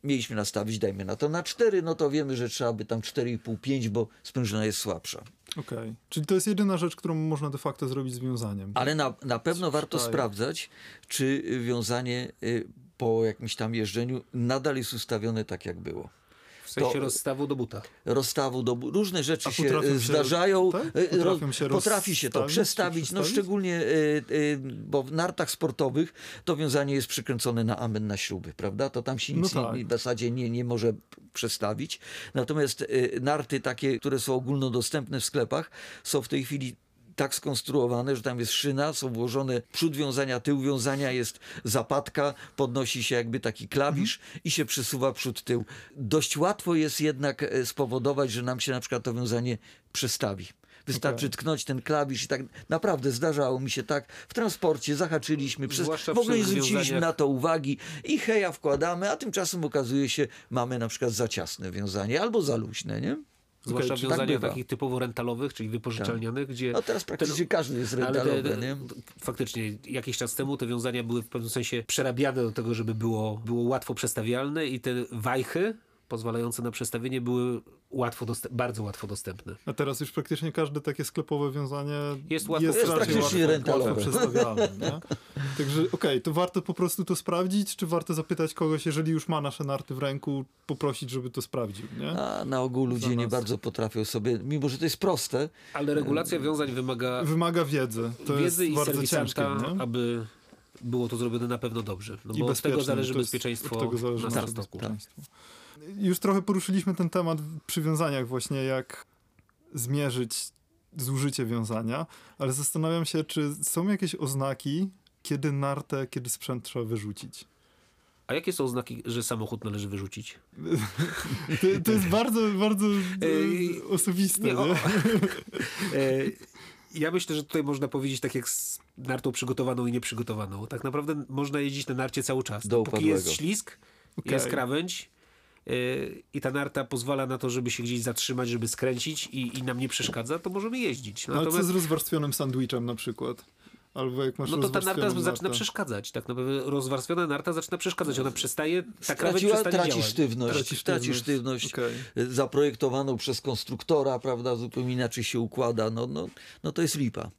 [0.03, 3.89] mieliśmy nastawić, dajmy na to na 4, no to wiemy, że trzeba by tam 4,5-5,
[3.89, 5.23] bo sprężyna jest słabsza.
[5.57, 5.93] Okej.
[6.09, 8.71] Czyli to jest jedyna rzecz, którą można de facto zrobić z wiązaniem.
[8.75, 10.13] Ale na, na pewno warto Sprzedaje.
[10.13, 10.69] sprawdzać,
[11.07, 12.31] czy wiązanie
[13.03, 16.09] po jakimś tam jeżdżeniu nadal jest ustawione tak, jak było.
[16.65, 17.81] W sensie To- rozstawu do buta.
[18.05, 20.71] rozstawu do różne rzeczy się e, się- zdarzają.
[20.71, 20.83] tak?
[21.49, 23.85] E, się potrafi się to przestawić, no szczególnie, e,
[24.17, 26.13] e, bo w nartach sportowych
[26.45, 28.89] to wiązanie jest przykręcone na amen na śruby, prawda?
[28.89, 29.75] To tam się No nic tak.
[29.75, 30.93] nie, w zasadzie nie, nie może
[31.33, 31.99] przestawić.
[32.33, 35.71] Natomiast e, narty takie, które są ogólnodostępne w sklepach,
[36.03, 36.75] są w tej chwili
[37.15, 43.03] tak skonstruowane, że tam jest szyna, są włożone przód wiązania, tył wiązania, jest zapadka, podnosi
[43.03, 45.65] się jakby taki klawisz i się przesuwa przód tył.
[45.95, 49.57] Dość łatwo jest jednak e, spowodować, że nam się na przykład to wiązanie
[49.93, 50.47] przestawi.
[50.87, 51.29] Wystarczy Okej.
[51.29, 54.11] tknąć ten klawisz i tak naprawdę zdarzało mi się tak.
[54.11, 59.11] W transporcie zahaczyliśmy, przez, Zwłaszcza w ogóle nie zwróciliśmy na to uwagi i heja wkładamy,
[59.11, 63.17] a tymczasem okazuje się, mamy na przykład za ciasne wiązanie albo za luźne, nie?
[63.65, 64.49] Zwłaszcza czyli tak wiązaniach bywa.
[64.49, 66.71] takich typowo rentalowych, czyli wypożyczalnianych, gdzie...
[66.71, 68.77] No teraz praktycznie każdy jest Ale te, rentalowy, nie?
[69.19, 73.41] faktycznie, jakiś czas temu te wiązania były w pewnym sensie przerabiane do tego, żeby było,
[73.45, 77.61] było łatwo przestawialne i te wajchy pozwalające na przestawienie były
[77.93, 79.55] łatwo bardzo łatwo dostępne.
[79.65, 81.97] A teraz już praktycznie każde takie sklepowe wiązanie
[82.29, 83.93] Jest łatwo- jest jest raczej praktycznie łatwo, rentalowe.
[83.93, 85.07] łatwo?
[85.57, 89.41] Także okej, to warto po prostu to sprawdzić, czy warto zapytać kogoś, jeżeli już ma
[89.41, 92.11] nasze narty w ręku, poprosić, żeby to sprawdził, nie?
[92.11, 96.39] A na ogół ludzie nie bardzo potrafią sobie, mimo że to jest proste, Ale regulacja
[96.39, 98.11] wiązań wymaga Wymaga wiedzy.
[98.25, 99.81] To wiedzy jest i bardzo ciężkie, nie?
[99.81, 100.25] aby
[100.81, 102.17] było to zrobione na pewno dobrze.
[102.25, 104.77] No I bo od tego zależy bezpieczeństwo od tego zależy na startoku.
[104.77, 105.21] bezpieczeństwo.
[105.97, 109.05] Już trochę poruszyliśmy ten temat w przywiązaniach właśnie, jak
[109.73, 110.35] zmierzyć
[110.97, 112.05] zużycie wiązania,
[112.37, 114.89] ale zastanawiam się, czy są jakieś oznaki,
[115.23, 117.45] kiedy nartę, kiedy sprzęt trzeba wyrzucić.
[118.27, 120.39] A jakie są znaki, że samochód należy wyrzucić?
[121.61, 122.85] To, to jest bardzo, bardzo
[123.21, 124.57] Ej, e, osobiste, nie, nie?
[124.59, 124.75] o-
[125.95, 126.23] E,
[126.95, 130.67] Ja myślę, że tutaj można powiedzieć tak jak z nartą przygotowaną i nieprzygotowaną.
[130.67, 132.67] Tak naprawdę można jeździć na narcie cały czas.
[132.67, 133.77] Do Póki jest ślisk,
[134.17, 134.33] Okej.
[134.33, 135.12] jest krawędź e,
[136.33, 139.79] i ta narta pozwala na to, żeby się gdzieś zatrzymać, żeby skręcić i, i nam
[139.79, 141.29] nie przeszkadza, to możemy jeździć.
[141.29, 143.45] Ale co Natomiast z rozwarstwionym sandwichem na przykład?
[143.93, 145.49] Albo jak masz no to ta narta zaczyna nartę.
[145.49, 146.11] przeszkadzać.
[146.11, 148.19] Tak naprawdę rozwarstwiona narta zaczyna przeszkadzać.
[148.19, 150.05] Ona przestaje, ta krawędź straciła, przestanie traci działać.
[150.05, 151.63] sztywność, Traci traci sztywność.
[151.65, 152.23] sztywność, Okej.
[152.25, 156.27] y, zaprojektowaną przez konstruktora, prawda, zupełnie inaczej się układa, no, no,
[156.63, 157.29] no to jest lipa.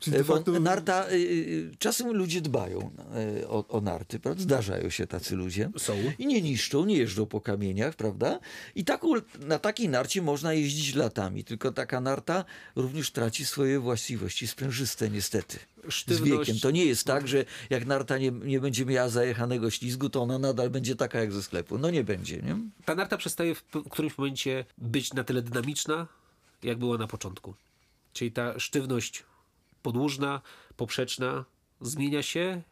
[0.00, 2.90] Czyli E, facto narta, y, y, czasem ludzie dbają
[3.48, 4.42] o, o narty, prawda?
[4.42, 5.70] Zdarzają się tacy ludzie.
[5.78, 5.96] Są.
[6.18, 8.38] I nie niszczą, nie jeżdżą po kamieniach, prawda?
[8.74, 12.44] I taką, na takiej narcie można jeździć latami, tylko taka narta
[12.76, 15.58] również traci swoje właściwości sprężyste niestety.
[15.88, 16.60] Z Sztywność- wiekiem.
[16.60, 20.38] To nie jest tak, że jak narta nie, nie będzie miała zajechanego ślizgu, to ona
[20.38, 21.78] nadal będzie taka jak ze sklepu.
[21.78, 22.58] No nie będzie, nie?
[22.84, 26.06] Ta narta przestaje w którymś momencie być na tyle dynamiczna,
[26.62, 27.54] jak była na początku.
[28.12, 29.24] Czyli ta sztywność
[29.86, 30.40] podłużna,
[30.76, 31.44] poprzeczna
[31.80, 32.62] zmienia się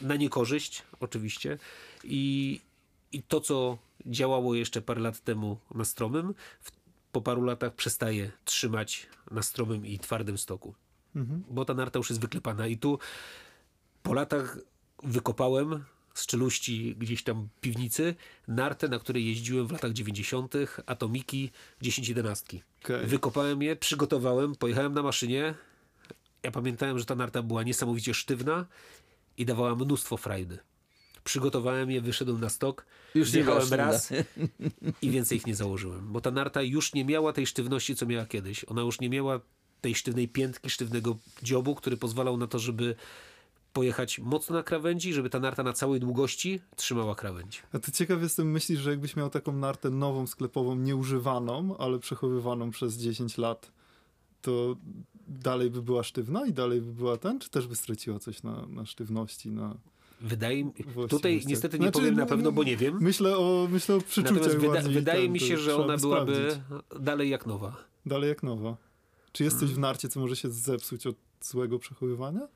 [0.00, 1.58] na niekorzyść, oczywiście.
[2.04, 2.60] I,
[3.12, 6.34] i to, co działało jeszcze parę lat temu na stromym,
[7.12, 10.74] po paru latach przestaje trzymać na stromym i twardym stoku.
[11.50, 12.66] Bo ta narta już jest wyklepana.
[12.66, 12.98] I tu
[14.02, 14.58] po latach
[15.02, 15.84] wykopałem
[16.14, 18.14] z czeluści gdzieś tam piwnicy
[18.48, 20.54] nartę, na której jeździłem w latach 90.
[20.86, 21.50] Atomiki
[21.82, 22.58] 10-11.
[22.84, 23.06] Okej.
[23.06, 25.54] Wykopałem je, przygotowałem, pojechałem na maszynie.
[26.44, 28.66] Ja pamiętałem, że ta narta była niesamowicie sztywna
[29.36, 30.58] i dawała mnóstwo frajdy.
[31.24, 34.12] Przygotowałem je, wyszedłem na stok, Już nie zjechałem raz
[35.02, 36.12] i więcej ich nie założyłem.
[36.12, 38.64] Bo ta narta już nie miała tej sztywności, co miała kiedyś.
[38.68, 39.40] Ona już nie miała
[39.80, 42.96] tej sztywnej piętki, sztywnego dziobu, który pozwalał na to, żeby
[43.72, 47.62] pojechać mocno na krawędzi, żeby ta narta na całej długości trzymała krawędź.
[47.72, 52.70] A to ciekaw jestem, myślisz, że jakbyś miał taką nartę nową, sklepową, nieużywaną, ale przechowywaną
[52.70, 53.72] przez 10 lat,
[54.42, 54.76] to
[55.28, 58.66] dalej by była sztywna i dalej by była ten, czy też by straciła coś na,
[58.66, 59.74] na sztywności, na...
[60.20, 60.72] Wydaje mi
[61.08, 62.98] tutaj niestety nie Znaczy, powiem na no, pewno, no, bo nie wiem.
[63.00, 66.00] Myślę o, myślę o przeczuciach Natomiast wyda wydaje ten, mi to się, że ona by
[66.00, 67.00] byłaby sprawdzić.
[67.00, 67.76] dalej jak nowa.
[68.06, 68.76] Dalej jak nowa.
[69.32, 69.76] Czy jest coś Mhm.
[69.76, 72.48] w narcie, co może się zepsuć od złego przechowywania?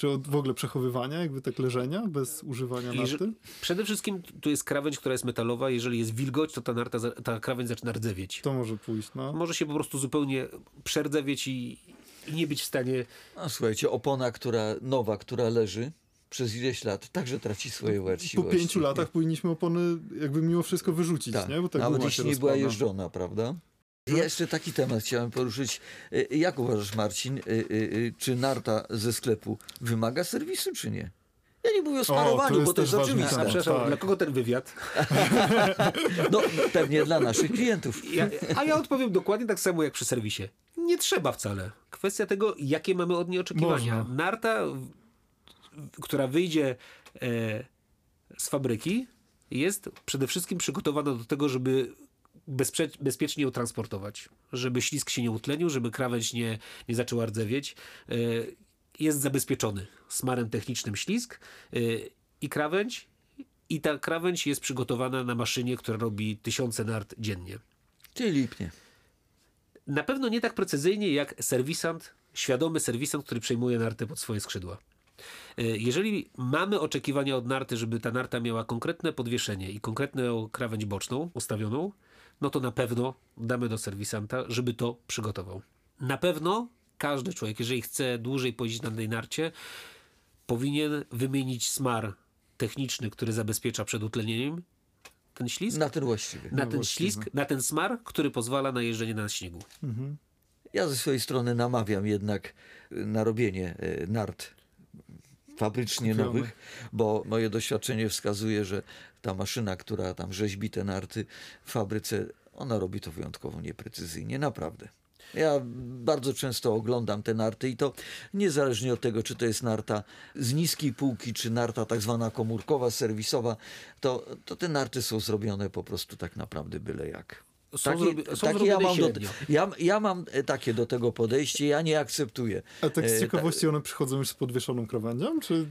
[0.00, 3.32] Czy od w ogóle przechowywania, jakby tak leżenia, bez używania narty?
[3.60, 5.70] Przede wszystkim tu jest krawędź, która jest metalowa.
[5.70, 8.40] Jeżeli jest wilgoć, to ta, narta, ta krawędź zaczyna rdzewieć.
[8.40, 9.32] To może pójść, no.
[9.32, 10.48] Może się po prostu zupełnie
[10.84, 11.78] przerdzewieć i,
[12.28, 13.04] i nie być w stanie
[13.36, 15.92] A słuchajcie, opona, która nowa, która leży,
[16.30, 18.58] przez ileś lat także traci swoje Po właściwości.
[18.58, 21.60] pięciu latach powinniśmy opony jakby mimo wszystko wyrzucić, Tak, nie?
[21.60, 23.54] Bo tak nawet jeśli nie była jeżdżona, prawda?
[24.16, 25.80] Ja jeszcze taki temat chciałem poruszyć.
[26.12, 31.10] Y, Jak uważasz, Marcin, y, czy narta ze sklepu wymaga serwisu, czy nie?
[31.64, 33.44] Ja nie mówię o smarowaniu, jest bo to jest oczywiste.
[33.44, 33.86] Przepraszam, tak.
[33.86, 34.74] dla kogo ten wywiad?
[36.32, 36.42] No,
[36.72, 38.14] pewnie dla naszych klientów.
[38.14, 40.48] Ja, a ja odpowiem dokładnie tak samo jak przy serwisie.
[40.76, 41.70] Nie trzeba wcale.
[41.90, 43.94] Kwestia tego, jakie mamy od niej oczekiwania.
[43.96, 44.14] Można.
[44.14, 44.62] Narta,
[46.00, 46.76] która wyjdzie
[47.22, 47.64] e,
[48.38, 49.06] z fabryki,
[49.50, 51.92] jest przede wszystkim przygotowana do tego, żeby
[52.48, 54.28] bezprze- bezpiecznie ją transportować.
[54.52, 57.76] Żeby ślisk się nie utlenił, żeby krawędź nie, nie zaczęła rdzewieć.
[58.08, 58.14] E,
[58.98, 61.40] jest zabezpieczony smarem technicznym ślisk
[61.72, 61.78] e,
[62.40, 63.06] i krawędź.
[63.68, 67.58] I ta krawędź jest przygotowana na maszynie, która robi tysiące nart dziennie.
[68.14, 68.70] Czyli lipnie.
[69.86, 74.78] Na pewno nie tak precyzyjnie jak serwisant, świadomy serwisant, który przejmuje nartę pod swoje skrzydła.
[75.58, 80.84] E, Jeżeli mamy oczekiwania od narty, żeby ta narta miała konkretne podwieszenie i konkretną krawędź
[80.84, 81.92] boczną ustawioną,
[82.40, 85.62] no to na pewno damy do serwisanta, żeby to przygotował.
[86.00, 86.68] Na pewno
[86.98, 89.52] każdy człowiek, jeżeli chce dłużej pojeździć na tej narcie,
[90.46, 92.14] powinien wymienić smar
[92.56, 94.62] techniczny, który zabezpiecza przed utlenieniem
[95.34, 96.48] ten ślizg, Na ten właściwy.
[96.52, 97.10] na ten właściwy.
[97.10, 99.58] ślizg, na ten smar, który pozwala na jeżdżenie na śniegu.
[100.72, 102.54] Ja ze swojej strony namawiam jednak
[102.90, 104.50] na robienie y, nart
[105.60, 106.34] fabrycznie Kupionych.
[106.34, 106.56] nowych,
[106.92, 108.82] bo moje doświadczenie wskazuje, że
[109.22, 111.26] ta maszyna, która tam rzeźbi te narty
[111.64, 114.88] w fabryce, ona robi to wyjątkowo nieprecyzyjnie, naprawdę.
[115.34, 115.60] Ja
[116.04, 117.92] bardzo często oglądam te narty i to
[118.34, 120.02] niezależnie od tego, czy to jest narta
[120.34, 123.56] z niskiej półki, czy narta tak zwana komórkowa, serwisowa,
[124.00, 127.49] to, to te narty są zrobione po prostu tak naprawdę byle jak.
[127.76, 130.86] Są, Takie- zrobi- są takie ja, zrobione mam do, ja, ja mam e, takie do
[130.86, 132.62] tego podejście, ja nie akceptuję.
[132.82, 135.40] A tak E, z ta- ciekawości one przychodzą już z podwieszoną krawędzią?
[135.40, 135.66] Czy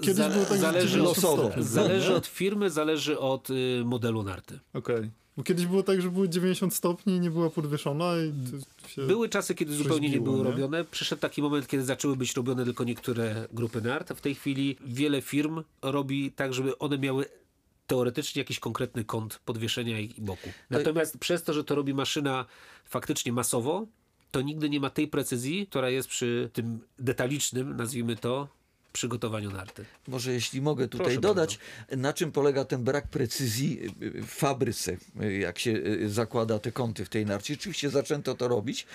[0.00, 1.42] kiedyś Za- było tak, że zależy 90 losowo.
[1.48, 4.58] stopni, Zależy od firmy, zależy od y, modelu narty.
[4.74, 5.10] Okej.
[5.36, 8.32] Bo kiedyś było tak, że były 90 stopni i nie była podwieszona i
[8.82, 9.02] to się...
[9.06, 10.44] Były czasy, kiedy zupełnie nie były nie?
[10.44, 10.84] robione.
[10.84, 14.12] Przyszedł taki moment, kiedy zaczęły być robione tylko niektóre grupy nart.
[14.12, 17.24] W tej chwili wiele firm robi tak, żeby one miały
[17.90, 20.48] teoretycznie jakiś konkretny kąt podwieszenia i boku.
[20.70, 22.46] Natomiast przez to, że to robi maszyna
[22.84, 23.86] faktycznie masowo,
[24.30, 28.48] to nigdy nie ma tej precyzji, która jest przy tym detalicznym, nazwijmy to,
[28.92, 29.84] przygotowaniu narty.
[30.08, 31.58] Może jeśli mogę tutaj Proszę dodać,
[31.96, 36.58] na czym polega ten brak precyzji y, y, w fabryce, y, jak się y, zakłada
[36.58, 37.54] te kąty w tej narcie.
[37.54, 38.86] Rzeczywiście zaczęto to robić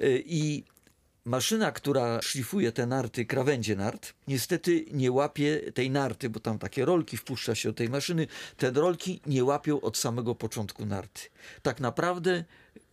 [0.00, 0.64] y, i
[1.24, 6.84] maszyna, która szlifuje te narty, krawędzie nart, niestety nie łapie tej narty, bo tam takie
[6.84, 11.20] rolki wpuszcza się do tej maszyny, te rolki nie łapią od samego początku narty.
[11.62, 12.44] Tak naprawdę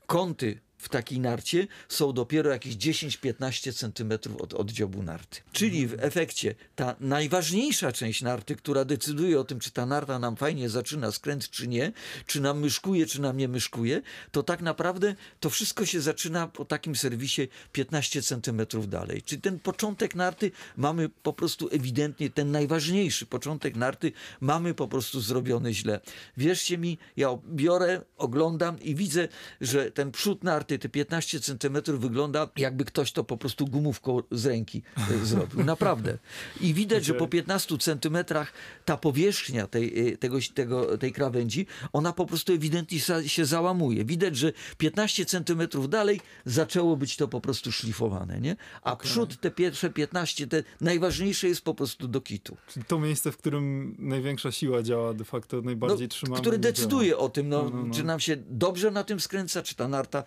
[0.06, 5.42] kąty w takiej narcie są dopiero jakieś 10-15 centymetrów od oddziobu narty.
[5.52, 10.36] Czyli w efekcie ta najważniejsza część narty, która decyduje o tym, czy ta narta nam
[10.36, 11.92] fajnie zaczyna skręt, czy nie,
[12.26, 14.02] czy nam myszkuje, czy nam nie myszkuje,
[14.32, 19.22] to tak naprawdę to wszystko się zaczyna po takim serwisie 15 centymetrów dalej.
[19.22, 24.12] Czyli ten początek narty mamy po prostu ewidentnie, ten najważniejszy początek narty
[24.42, 26.00] mamy po prostu zrobiony źle.
[26.38, 29.28] Wierzcie mi, ja biorę, oglądam i widzę,
[29.62, 34.46] że ten przód narty, te 15 centymetrów wygląda jakby ktoś to po prostu gumówką z
[34.46, 34.82] ręki
[35.22, 35.64] e, zrobił.
[35.64, 36.18] Naprawdę.
[36.62, 38.54] I widać, że po 15 centymetrach
[38.86, 44.06] ta powierzchnia tej, e, tego, tego, tej krawędzi, ona po prostu ewidentnie się załamuje.
[44.06, 48.56] Widać, że 15 centymetrów dalej zaczęło być to po prostu szlifowane, nie?
[48.82, 52.58] A przód, te pierwsze 15, te najważniejsze jest po prostu do kitu.
[52.74, 56.42] Czyli to miejsce, w którym największa siła działa de facto, najbardziej No, trzymamy.
[56.42, 57.22] który decyduje działa.
[57.22, 57.94] o tym, no, No, no, no.
[57.94, 60.24] czy nam się dobrze na tym skręca, czy ta narta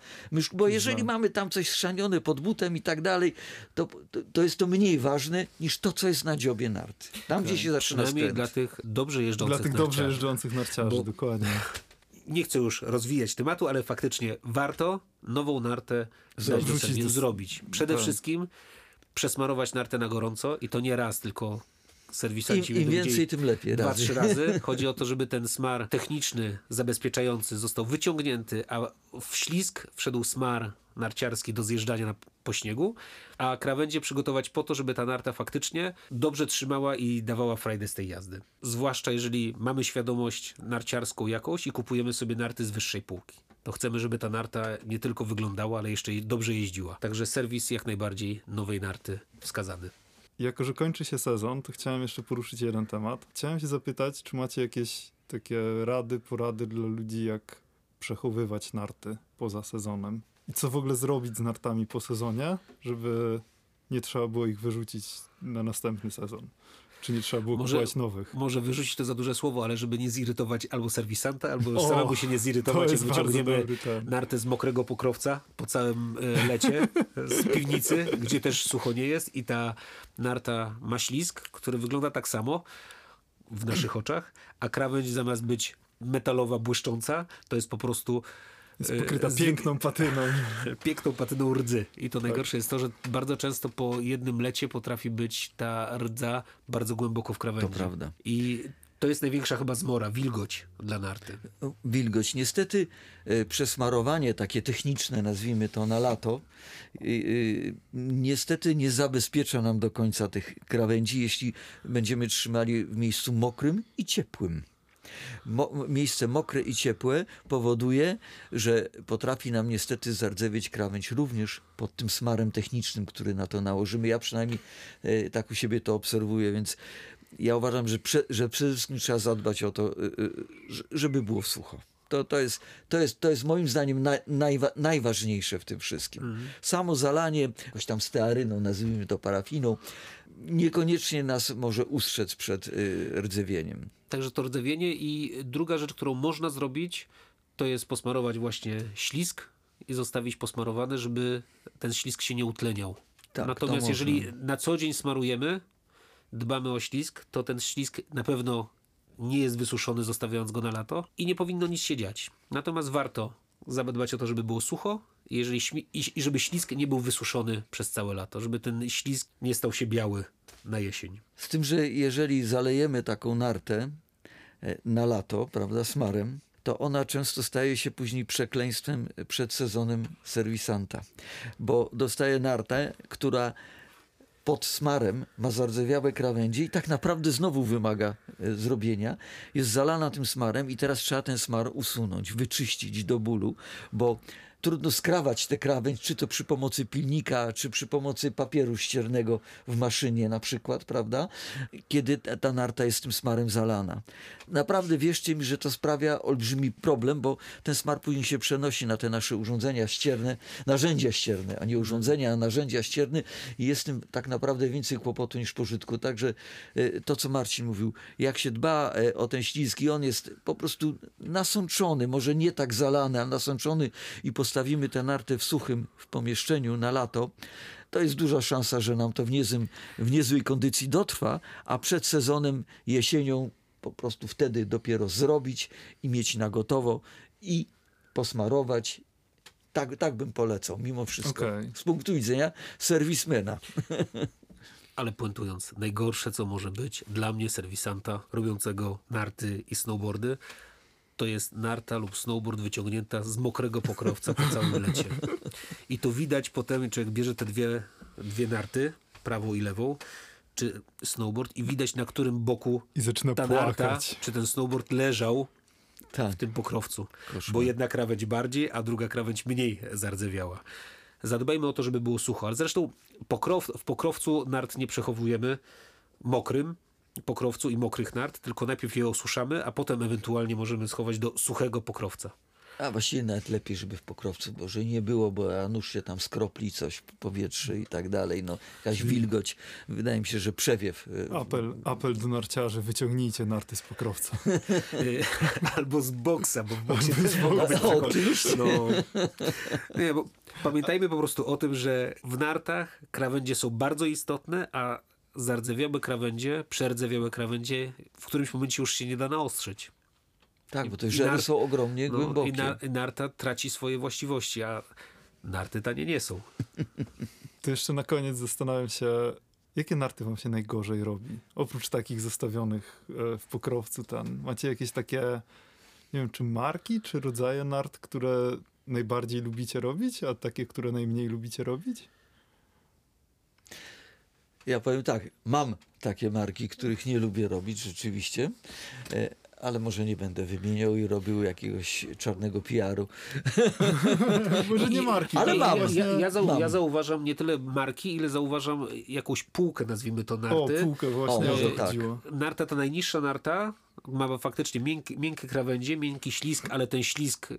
[0.53, 3.33] bo jeżeli mamy tam coś schrzanione pod butem i tak dalej,
[3.75, 7.07] to, to, to jest to mniej ważne niż to, co jest na dziobie narty.
[7.27, 8.35] Tam, gdzie się zaczyna Przynajmniej skręt.
[8.35, 10.09] dla tych dobrze jeżdżących Dla tych dobrze narciarzy.
[10.09, 11.47] jeżdżących narciarzy, Bo- dokładnie.
[12.27, 16.07] nie chcę już rozwijać tematu, ale faktycznie warto nową nartę
[16.37, 17.61] do- zrobić.
[17.71, 18.03] Przede tak.
[18.03, 18.47] wszystkim
[19.13, 21.61] przesmarować nartę na gorąco i to nie raz, tylko
[22.13, 23.75] serwisanci Im, im więcej, tym lepiej.
[23.75, 24.03] dwa, razy.
[24.03, 24.59] trzy razy.
[24.63, 28.91] Chodzi o to, żeby ten smar techniczny, zabezpieczający został wyciągnięty, a
[29.21, 32.95] w ślizg wszedł smar narciarski do zjeżdżania na, po śniegu,
[33.37, 37.93] a krawędzie przygotować po to, żeby ta narta faktycznie dobrze trzymała i dawała frajdę z
[37.93, 38.41] tej jazdy.
[38.61, 43.37] Zwłaszcza jeżeli mamy świadomość narciarską jakąś i kupujemy sobie narty z wyższej półki.
[43.63, 46.95] To chcemy, żeby ta narta nie tylko wyglądała, ale jeszcze dobrze jeździła.
[46.95, 49.89] Także serwis jak najbardziej nowej narty wskazany.
[50.39, 53.27] Jako, że kończy się sezon, to chciałem jeszcze poruszyć jeden temat.
[53.29, 57.61] Chciałem się zapytać, czy macie jakieś takie rady, porady dla ludzi, jak
[57.99, 60.21] przechowywać narty poza sezonem?
[60.47, 63.41] I co w ogóle zrobić z nartami po sezonie, żeby
[63.91, 66.47] nie trzeba było ich wyrzucić na następny sezon?
[67.03, 68.33] Czy nie trzeba było Może- kupować nowych?
[68.33, 72.15] Może wyrzucić to za duże słowo, ale żeby nie zirytować albo serwisanta, albo O, samemu
[72.15, 76.87] się nie to zirytować, jak wyciągniemy dobry nartę z mokrego pokrowca po całym e, lecie
[77.25, 79.73] z piwnicy, gdzie też sucho nie jest i ta
[80.17, 82.63] narta ma ślizg, który wygląda tak samo
[83.51, 88.23] w naszych oczach, a krawędź zamiast być metalowa, błyszcząca, to jest po prostu
[88.79, 90.21] Jest e, pokryta z- piękną patyną.
[90.83, 91.85] piękną patyną rdzy.
[91.97, 96.43] I to najgorsze jest to, że bardzo często po jednym lecie potrafi być ta rdza
[96.69, 97.67] bardzo głęboko w krawędzi.
[97.67, 98.11] To prawda.
[98.25, 98.63] I
[98.99, 101.37] to jest największa chyba zmora, wilgoć dla narty.
[101.61, 102.35] No, Wilgoć.
[102.35, 102.87] Niestety
[103.25, 106.41] e, przesmarowanie takie techniczne, nazwijmy to na lato,
[107.01, 111.53] y, y, niestety nie zabezpiecza nam do końca tych krawędzi, jeśli
[111.85, 114.63] będziemy trzymali w miejscu mokrym i ciepłym.
[115.45, 118.17] Mo miejsce mokre i ciepłe powoduje,
[118.51, 124.07] że potrafi nam niestety zardzewieć krawędź również pod tym smarem technicznym, który na to nałożymy.
[124.07, 124.59] Ja przynajmniej
[125.03, 126.77] e, tak u siebie to obserwuję, więc
[127.39, 130.11] ja uważam, że, prze, że przede wszystkim trzeba zadbać o to, y,
[130.69, 131.79] ż- żeby było sucho.
[132.09, 136.37] To, to, jest, to, jest, to jest moim zdaniem naj, najwa, najważniejsze w tym wszystkim.
[136.61, 139.77] Samo zalanie, jakoś tam stearyną, nazwijmy to parafiną,
[140.37, 143.89] niekoniecznie nas może ustrzec przed y, rdzewieniem.
[144.09, 147.07] Także to rdzewienie i druga rzecz, którą można zrobić,
[147.55, 149.49] to jest posmarować właśnie ślisk
[149.87, 151.43] i zostawić posmarowany, żeby
[151.79, 152.95] ten ślisk się nie utleniał.
[153.33, 155.61] Tak, to Natomiast jeżeli na co dzień smarujemy,
[156.33, 158.69] dbamy o ślisk, to ten ślisk na pewno
[159.19, 162.31] nie jest wysuszony, zostawiając go na lato i nie powinno nic się dziać.
[162.51, 163.33] Natomiast warto
[163.67, 165.61] zadbać o to, żeby było sucho jeżeli
[165.93, 169.87] i żeby ślisk nie był wysuszony przez całe lato, żeby ten ślisk nie stał się
[169.87, 170.23] biały
[170.65, 171.19] na jesień.
[171.35, 173.89] Z tym, że jeżeli zalejemy taką nartę
[174.63, 181.01] e, na lato, prawda, smarem, to ona często staje się później przekleństwem przed sezonem serwisanta,
[181.59, 183.53] bo dostaje nartę, która
[184.43, 189.17] pod smarem ma zardzewiałe krawędzie i tak naprawdę znowu wymaga e, zrobienia.
[189.53, 193.55] Jest zalana tym smarem i teraz trzeba ten smar usunąć, wyczyścić do bólu,
[193.93, 194.19] bo
[194.63, 199.77] trudno skrawać tę krawędź, czy to przy pomocy pilnika, czy przy pomocy papieru ściernego w
[199.77, 201.27] maszynie na przykład, prawda?
[201.87, 204.01] Kiedy ta, ta narta jest tym smarem zalana.
[204.47, 208.97] Naprawdę wierzcie mi, że to sprawia olbrzymi problem, bo ten smar później się przenosi na
[208.97, 213.23] te nasze urządzenia ścierne, narzędzia ścierne, a nie urządzenia, a narzędzia ścierne
[213.59, 215.97] i jest tym tak naprawdę więcej kłopotu niż pożytku.
[215.97, 216.33] Także
[216.75, 220.31] e, to, co Marcin mówił, jak się dba e, o ten ślizg i on jest
[220.43, 223.91] po prostu nasączony, może nie tak zalany, ale nasączony
[224.23, 227.29] i postawimy tę nartę w suchym w pomieszczeniu na lato,
[227.91, 232.05] to jest duża szansa, że nam to w, niezłym, w niezłej kondycji dotrwa, a przed
[232.05, 233.49] sezonem jesienią
[233.81, 235.69] po prostu wtedy dopiero zrobić
[236.03, 237.01] i mieć na gotowo
[237.41, 237.65] i
[238.13, 239.01] posmarować.
[239.73, 241.47] Tak, tak bym polecał, mimo wszystko.
[241.47, 241.71] Okej.
[241.73, 243.57] Z punktu widzenia serwismena.
[244.95, 250.37] Ale puentując, najgorsze co może być dla mnie, serwisanta robiącego narty i snowboardy,
[251.17, 255.03] to jest narta lub snowboard wyciągnięta z mokrego pokrowca po całym lecie.
[255.89, 257.83] I to widać potem, człowiek bierze te dwie,
[258.17, 258.93] dwie narty,
[259.23, 259.95] prawą i lewą,
[260.55, 264.17] czy snowboard i widać na którym boku I zaczyna ta narta, płakać.
[264.21, 265.47] czy ten snowboard leżał
[266.11, 266.31] Tak.
[266.31, 267.07] w tym pokrowcu.
[267.33, 267.53] Koszmar.
[267.53, 270.63] Bo jedna krawędź bardziej, a druga krawędź mniej zardzewiała.
[271.23, 272.47] Zadbajmy o to, żeby było sucho.
[272.47, 272.91] Ale zresztą
[273.27, 275.57] pokrow, w pokrowcu nart nie przechowujemy
[276.23, 276.75] mokrym
[277.25, 281.81] pokrowcu i mokrych nart, tylko najpierw je osuszamy, a potem ewentualnie możemy schować do suchego
[281.81, 282.29] pokrowca.
[282.77, 286.01] A właściwie nawet lepiej, żeby w pokrowcu, bo że nie było, bo a nuż się
[286.01, 288.43] tam skropli coś w powietrze i tak dalej.
[288.43, 289.55] No, jakaś wilgoć.
[289.89, 291.07] Wydaje mi się, że przewiew.
[291.07, 294.37] y, Apel, apel do narciarzy, wyciągnijcie narty z pokrowca.
[294.93, 295.23] Y,
[295.75, 298.55] Albo z boksa, bo w boksie też mogą być oczywiście.
[298.57, 298.87] No.
[299.95, 300.25] Nie, bo
[300.63, 304.99] pamiętajmy po prostu o tym, że w nartach krawędzie są bardzo istotne, a
[305.35, 309.91] zardzewiałe krawędzie, przerdzewiałe krawędzie w którymś momencie już się nie da naostrzyć.
[310.69, 312.49] Tak, bo te żery są ogromnie No, głębokie.
[312.49, 314.83] I na, i narta traci swoje właściwości, a
[315.43, 316.41] narty tanie nie są.
[317.61, 319.07] To jeszcze na koniec zastanawiam się,
[319.75, 321.39] jakie narty wam się najgorzej robi?
[321.55, 324.41] Oprócz takich zostawionych e, w pokrowcu ten.
[324.41, 325.21] Macie jakieś takie,
[326.13, 328.57] nie wiem, czy marki, czy rodzaje nart, które
[328.87, 332.09] najbardziej lubicie robić, a takie, które najmniej lubicie robić?
[334.65, 338.51] Ja powiem tak, mam takie marki, których nie lubię robić rzeczywiście,
[339.13, 343.07] e, ale może nie będę wymieniał i robił jakiegoś czarnego PR-u.
[344.69, 345.95] Może nie marki, ale ale mam.
[345.95, 346.59] Ja, ja, zau, mam.
[346.59, 350.83] ja zauważam nie tyle marki, ile zauważam jakąś półkę, nazwijmy to O, narty.
[350.83, 351.85] półkę właśnie O, o, może to tak.
[351.85, 352.19] chodziło.
[352.31, 353.73] Narta, ta najniższa narta
[354.07, 357.57] ma faktycznie miękkie, miękkie krawędzie, miękki ślisk, ale ten ślisk y,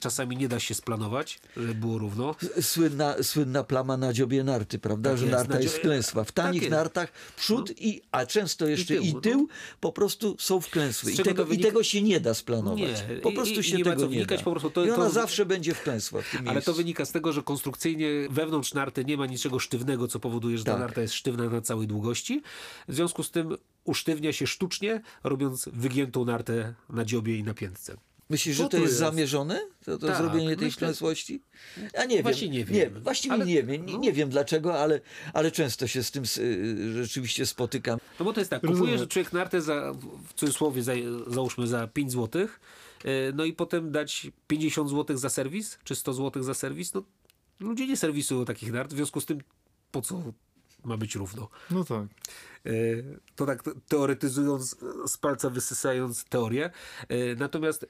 [0.00, 2.34] czasami nie da się splanować, żeby było równo.
[2.60, 5.10] Słynna, słynna plama na dziobie narty, prawda?
[5.10, 6.24] Tak że jest, narta na jest wklęsła.
[6.24, 6.70] W tanich jest.
[6.70, 6.76] No.
[6.76, 9.46] nartach przód i, a często jeszcze i tył, tył, no.
[9.80, 11.12] po prostu są wklęsłe.
[11.12, 11.68] I tego, wynika?
[11.68, 12.80] I tego się nie da splanować.
[13.08, 13.16] Nie.
[13.16, 14.36] Po I- prostu i- się nie tego nie da.
[14.38, 16.72] po prostu to- I ona to- zawsze będzie wklęsła w tym Ale miejscu.
[16.72, 20.64] to wynika z tego, że konstrukcyjnie wewnątrz narty nie ma niczego sztywnego, co powoduje, że
[20.64, 20.80] ta Tak.
[20.80, 22.42] narta jest sztywna na całej długości.
[22.88, 23.56] W związku z tym
[23.88, 27.96] usztywnia się sztucznie, robiąc wygiętą nartę na dziobie i na piętce.
[28.30, 28.98] Myślisz, Co że to tu jest, jest?
[28.98, 29.60] zamierzone?
[29.84, 31.42] To, to Tak, zrobienie tej myślę- wklęsłości?
[31.94, 32.22] Ja nie wiem.
[32.22, 33.00] Właśnie nie wiem.
[33.02, 33.86] właściwie Ale- nie wiem.
[33.86, 33.98] Nie, no.
[33.98, 35.00] nie wiem dlaczego, ale,
[35.32, 37.98] ale często się z tym y, rzeczywiście spotykam.
[38.18, 39.92] No bo to jest tak, kupuje, że człowiek nartę za,
[40.28, 40.92] w cudzysłowie za,
[41.26, 42.48] załóżmy za 5 zł,
[43.34, 47.02] no i potem dać 50 zł za serwis, czy 100 zł za serwis, no
[47.60, 49.38] ludzie nie serwisują takich nart, w związku z tym
[49.92, 50.22] po co
[50.84, 51.48] ma być równo?
[51.70, 52.02] No tak.
[52.66, 52.70] E,
[53.36, 54.76] To tak teoretyzując,
[55.06, 56.70] z palca wysysając teorię.
[57.08, 57.86] E, Natomiast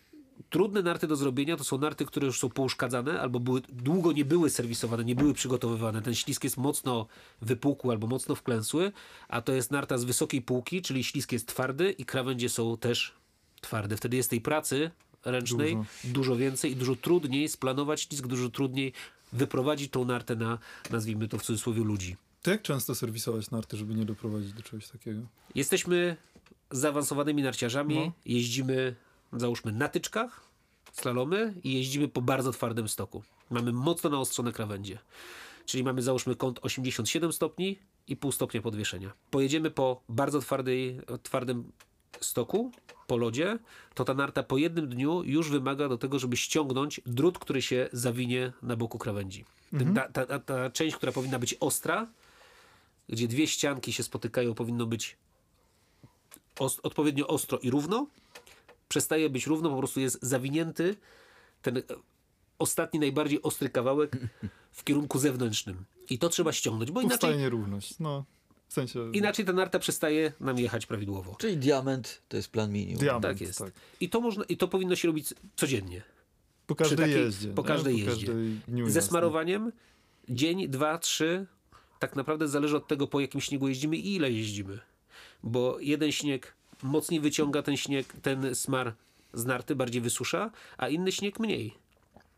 [0.51, 4.25] trudne narty do zrobienia to są narty, które już są pouszkadzane albo były, długo nie
[4.25, 6.03] były serwisowane, nie były przygotowywane.
[6.03, 7.07] Ten ślisk jest mocno
[7.43, 8.93] wypukły albo mocno wklęsły,
[9.29, 13.15] a to jest narta z wysokiej półki, czyli ślisk jest twardy i krawędzie są też
[13.61, 13.97] twarde.
[13.97, 14.91] Wtedy jest tej pracy
[15.25, 15.89] ręcznej Dużo.
[16.05, 18.93] dużo, więcej i dużo trudniej splanować ślisk, dużo trudniej
[19.33, 20.59] wyprowadzić tą nartę na,
[20.91, 22.17] nazwijmy to w cudzysłowie, ludzi.
[22.43, 25.21] To jak często serwisować narty, żeby nie doprowadzić do czegoś takiego?
[25.55, 26.17] Jesteśmy
[26.71, 28.13] zaawansowanymi narciarzami, No.
[28.27, 28.95] jeździmy
[29.33, 30.41] załóżmy na tyczkach,
[30.93, 33.23] slalomy i jeździmy po bardzo twardym stoku.
[33.51, 34.99] Mamy mocno naostrzone krawędzie.
[35.67, 37.79] Czyli mamy załóżmy kąt 87 stopni
[38.09, 39.13] i pół stopnia podwieszenia.
[39.31, 41.73] Pojedziemy po bardzo twardej, twardym
[42.21, 42.73] stoku,
[43.07, 43.59] po lodzie,
[43.95, 47.89] to ta narta po jednym dniu już wymaga do tego, żeby ściągnąć drut, który się
[47.93, 49.45] zawinie na boku krawędzi.
[49.95, 52.07] Ta, ta, ta, ta część, która powinna być ostra,
[53.09, 55.17] gdzie dwie ścianki się spotykają, powinno być
[56.59, 58.07] os- odpowiednio ostro i równo,
[58.89, 60.97] przestaje być równo, po prostu jest zawinięty
[61.63, 61.83] ten e,
[62.59, 64.17] ostatni, najbardziej ostry kawałek
[64.73, 65.85] w kierunku zewnętrznym.
[66.11, 67.99] I to trzeba ściągnąć, bo Powstaje inaczej, nierówność.
[67.99, 68.25] No,
[68.69, 69.11] w sensie...
[69.13, 71.37] inaczej ta narta przestaje nam jechać prawidłowo.
[71.39, 72.99] Czyli diament to jest plan minimum.
[73.01, 73.59] Diament, Tak jest.
[73.59, 73.73] Tak.
[74.01, 76.03] I, to można, I to powinno się robić codziennie.
[76.67, 77.49] Po każdej takiej- jeździe.
[77.49, 77.69] po nie?
[77.69, 78.27] każdej po jeździe.
[78.27, 79.73] Każdej dniu Ze smarowaniem
[80.29, 81.47] dzień, dwa, trzy,
[81.99, 84.79] tak naprawdę zależy od tego, po jakim śniegu jeździmy i ile jeździmy.
[85.43, 88.95] Bo jeden śnieg mocniej wyciąga ten śnieg, ten smar
[89.33, 91.75] z narty, bardziej wysusza, a inny śnieg mniej.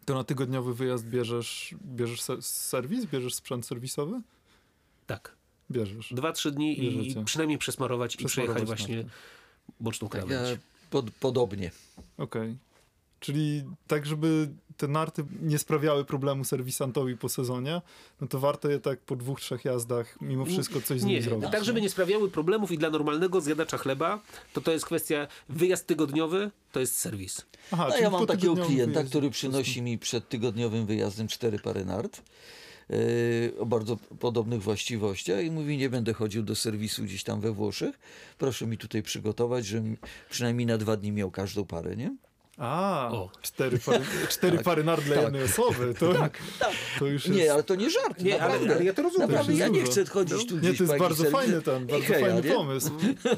[0.05, 3.07] To na tygodniowy wyjazd bierzesz, bierzesz ser- serwis?
[3.07, 4.21] Bierzesz sprzęt serwisowy?
[5.07, 5.37] Tak.
[5.71, 6.15] Bierzesz.
[6.15, 9.11] Dwa, trzy dni i przynajmniej przesmarować, i Przesmarować przejechać właśnie nartę.
[9.81, 10.61] boczną Ja krawędź.
[10.91, 11.71] pod, podobnie.
[12.19, 12.57] Okej.
[13.21, 17.83] Czyli tak, żeby te narty nie sprawiały problemu serwisantowi po sezonie,
[18.21, 21.23] no to warto je tak po dwóch, trzech jazdach mimo wszystko coś z Nie, nimi
[21.23, 21.51] zrobić.
[21.51, 24.21] tak żeby nie sprawiały problemów i dla normalnego zjadacza chleba,
[24.53, 27.47] to to jest kwestia wyjazd tygodniowy, to jest serwis.
[27.73, 31.85] Aha, No ja mam takiego klienta, wyjeździe który przynosi mi przed tygodniowym wyjazdem cztery pary
[31.85, 32.23] nart
[32.91, 32.97] yy,
[33.59, 37.99] o bardzo podobnych właściwościach i mówi, nie będę chodził do serwisu gdzieś tam we Włoszech,
[38.39, 39.97] proszę mi tutaj przygotować, żebym
[40.31, 42.17] przynajmniej na dwa dni miał każdą parę, nie?
[42.63, 43.31] A, O.
[43.43, 45.95] cztery pary, cztery pary nart dla jednej osoby.
[45.99, 46.13] To,
[46.99, 47.39] to już jest...
[47.39, 48.75] Nie, ale to nie żart, Nie, ale- naprawdę.
[48.75, 49.31] ale ja to rozumiem.
[49.31, 51.33] Naprawdę, ja nie chcę chodzić tu Nie, to jest bardzo serwis.
[51.41, 52.55] fajny ten, bardzo fajny nie?
[52.55, 52.91] pomysł.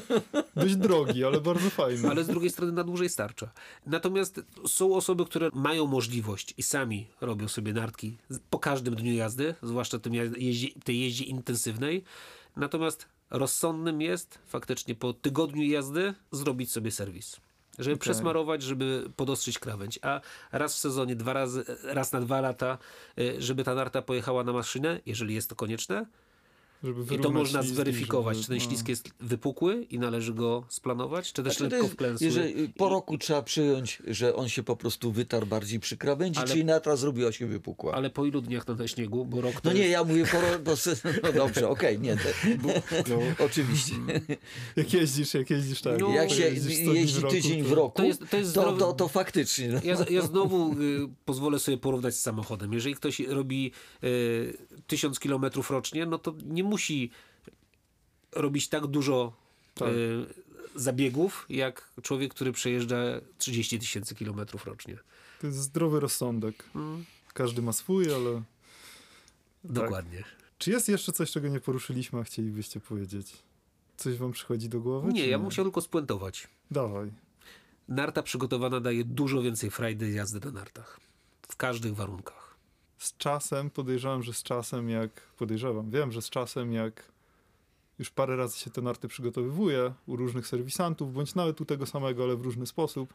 [0.55, 2.09] Dość drogi, ale bardzo fajny.
[2.09, 3.51] ale z drugiej strony na dłużej starcza.
[3.85, 8.17] Natomiast są osoby, które mają możliwość i sami robią sobie nartki
[8.49, 12.03] po każdym dniu jazdy, zwłaszcza tym jeździe, tej jeździe intensywnej.
[12.55, 17.39] Natomiast rozsądnym jest faktycznie po tygodniu jazdy zrobić sobie serwis.
[17.79, 19.99] Żeby przesmarować, żeby podostrzyć krawędź.
[20.01, 20.21] A
[20.51, 22.77] raz w sezonie, dwa razy, raz na dwa lata,
[23.19, 26.05] y, żeby ta narta pojechała na maszynę, jeżeli jest to konieczne,
[27.15, 28.63] i to można ślizgi, zweryfikować, żeby- czy ten no.
[28.63, 32.25] ślisk jest wypukły i należy go splanować, czy też Znaczy, to lekko jest, wklęsły.
[32.27, 36.47] jeżeli po roku trzeba przyjąć, że on się po prostu wytarł bardziej przy krawędzi, Ale-
[36.49, 37.93] czyli natra zrobiła się wypukła.
[37.93, 39.25] Ale po ilu dniach na śniegu?
[39.25, 39.91] Bo rok to No nie, jest...
[39.91, 40.73] ja mówię po roku, no,
[41.23, 42.33] no dobrze, okej, nie, te,
[43.09, 43.93] No, oczywiście.
[44.75, 45.99] jak jeździsz, jak jeździsz tak.
[45.99, 48.23] No, Jak się jeździsz 100 dni jeździ w roku, tydzień to- w roku, To jest-
[48.29, 49.67] to jest zdrowy- to, to faktycznie.
[49.67, 49.79] No.
[49.83, 52.73] Ja, ja znowu y, pozwolę sobie porównać z samochodem.
[52.73, 53.71] Jeżeli ktoś robi
[54.03, 54.57] y,
[54.87, 57.11] 1000 km rocznie, no to nie musi
[58.31, 59.33] robić tak dużo
[59.75, 59.89] Tak.
[59.89, 60.25] y,
[60.75, 62.97] zabiegów, jak człowiek, który przejeżdża
[63.37, 64.97] 30 tysięcy kilometrów rocznie.
[65.41, 66.63] To jest zdrowy rozsądek.
[66.75, 67.05] Mm.
[67.33, 68.41] Każdy ma swój, ale...
[69.63, 70.23] Dokładnie.
[70.57, 73.33] Czy jest jeszcze coś, czego nie poruszyliśmy, a chcielibyście powiedzieć?
[73.97, 75.13] Coś wam przychodzi do głowy?
[75.13, 76.47] Nie, ja bym chciał tylko spuentować.
[76.71, 77.11] Dawaj.
[77.87, 80.99] Narta przygotowana daje dużo więcej frajdy jazdy na nartach.
[81.49, 82.42] W każdych warunkach.
[82.97, 85.21] Z czasem, podejrzewam, że z czasem jak...
[85.37, 87.13] Podejrzewam, wiem, że z czasem jak
[87.99, 92.23] już parę razy się te narty przygotowywuje u różnych serwisantów, bądź nawet u tego samego,
[92.23, 93.13] ale w różny sposób,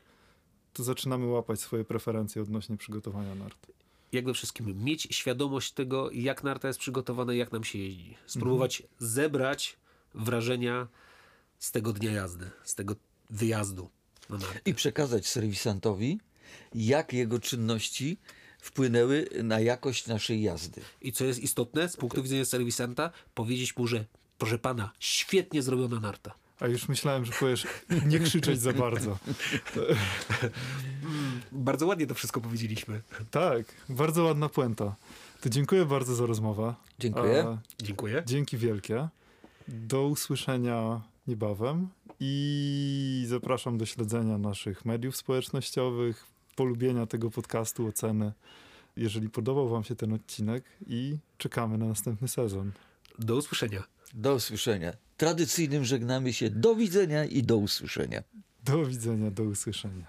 [0.73, 3.67] to zaczynamy łapać swoje preferencje odnośnie przygotowania nart.
[4.13, 8.17] Jak we wszystkim, mieć świadomość tego, jak narta jest przygotowana i jak nam się jeździ.
[8.27, 9.77] Spróbować zebrać
[10.15, 10.89] wrażenia
[11.59, 12.95] z tego dnia jazdy, z tego
[13.31, 13.91] wyjazdu.
[14.65, 16.21] I przekazać serwisantowi,
[16.75, 18.19] jak jego czynności
[18.59, 20.81] wpłynęły na jakość naszej jazdy.
[21.03, 24.05] I co jest istotne z punktu widzenia serwisanta, powiedzieć mu, że
[24.39, 26.35] proszę pana, świetnie zrobiona narta.
[26.61, 27.67] A już myślałem, że powiesz
[28.07, 29.19] nie krzyczeć za bardzo.
[31.53, 33.03] Bardzo ładnie to wszystko powiedzieliśmy.
[33.31, 34.97] Tak, bardzo ładna puenta.
[35.41, 36.75] To dziękuję bardzo za rozmowę.
[36.99, 37.45] Dziękuję.
[37.49, 38.23] A, Dziękuję.
[38.27, 39.09] dzięki wielkie.
[39.69, 41.89] Do usłyszenia niebawem
[42.21, 46.27] i zapraszam do śledzenia naszych mediów społecznościowych,
[46.59, 48.33] polubienia tego podcastu, oceny,
[48.97, 52.73] jeżeli podobał Wam się ten odcinek i czekamy na następny sezon.
[53.19, 53.83] Do usłyszenia.
[54.15, 54.93] Do usłyszenia.
[55.17, 58.23] Tradycyjnym żegnamy się do widzenia i do usłyszenia.
[58.65, 60.07] Do widzenia, do usłyszenia.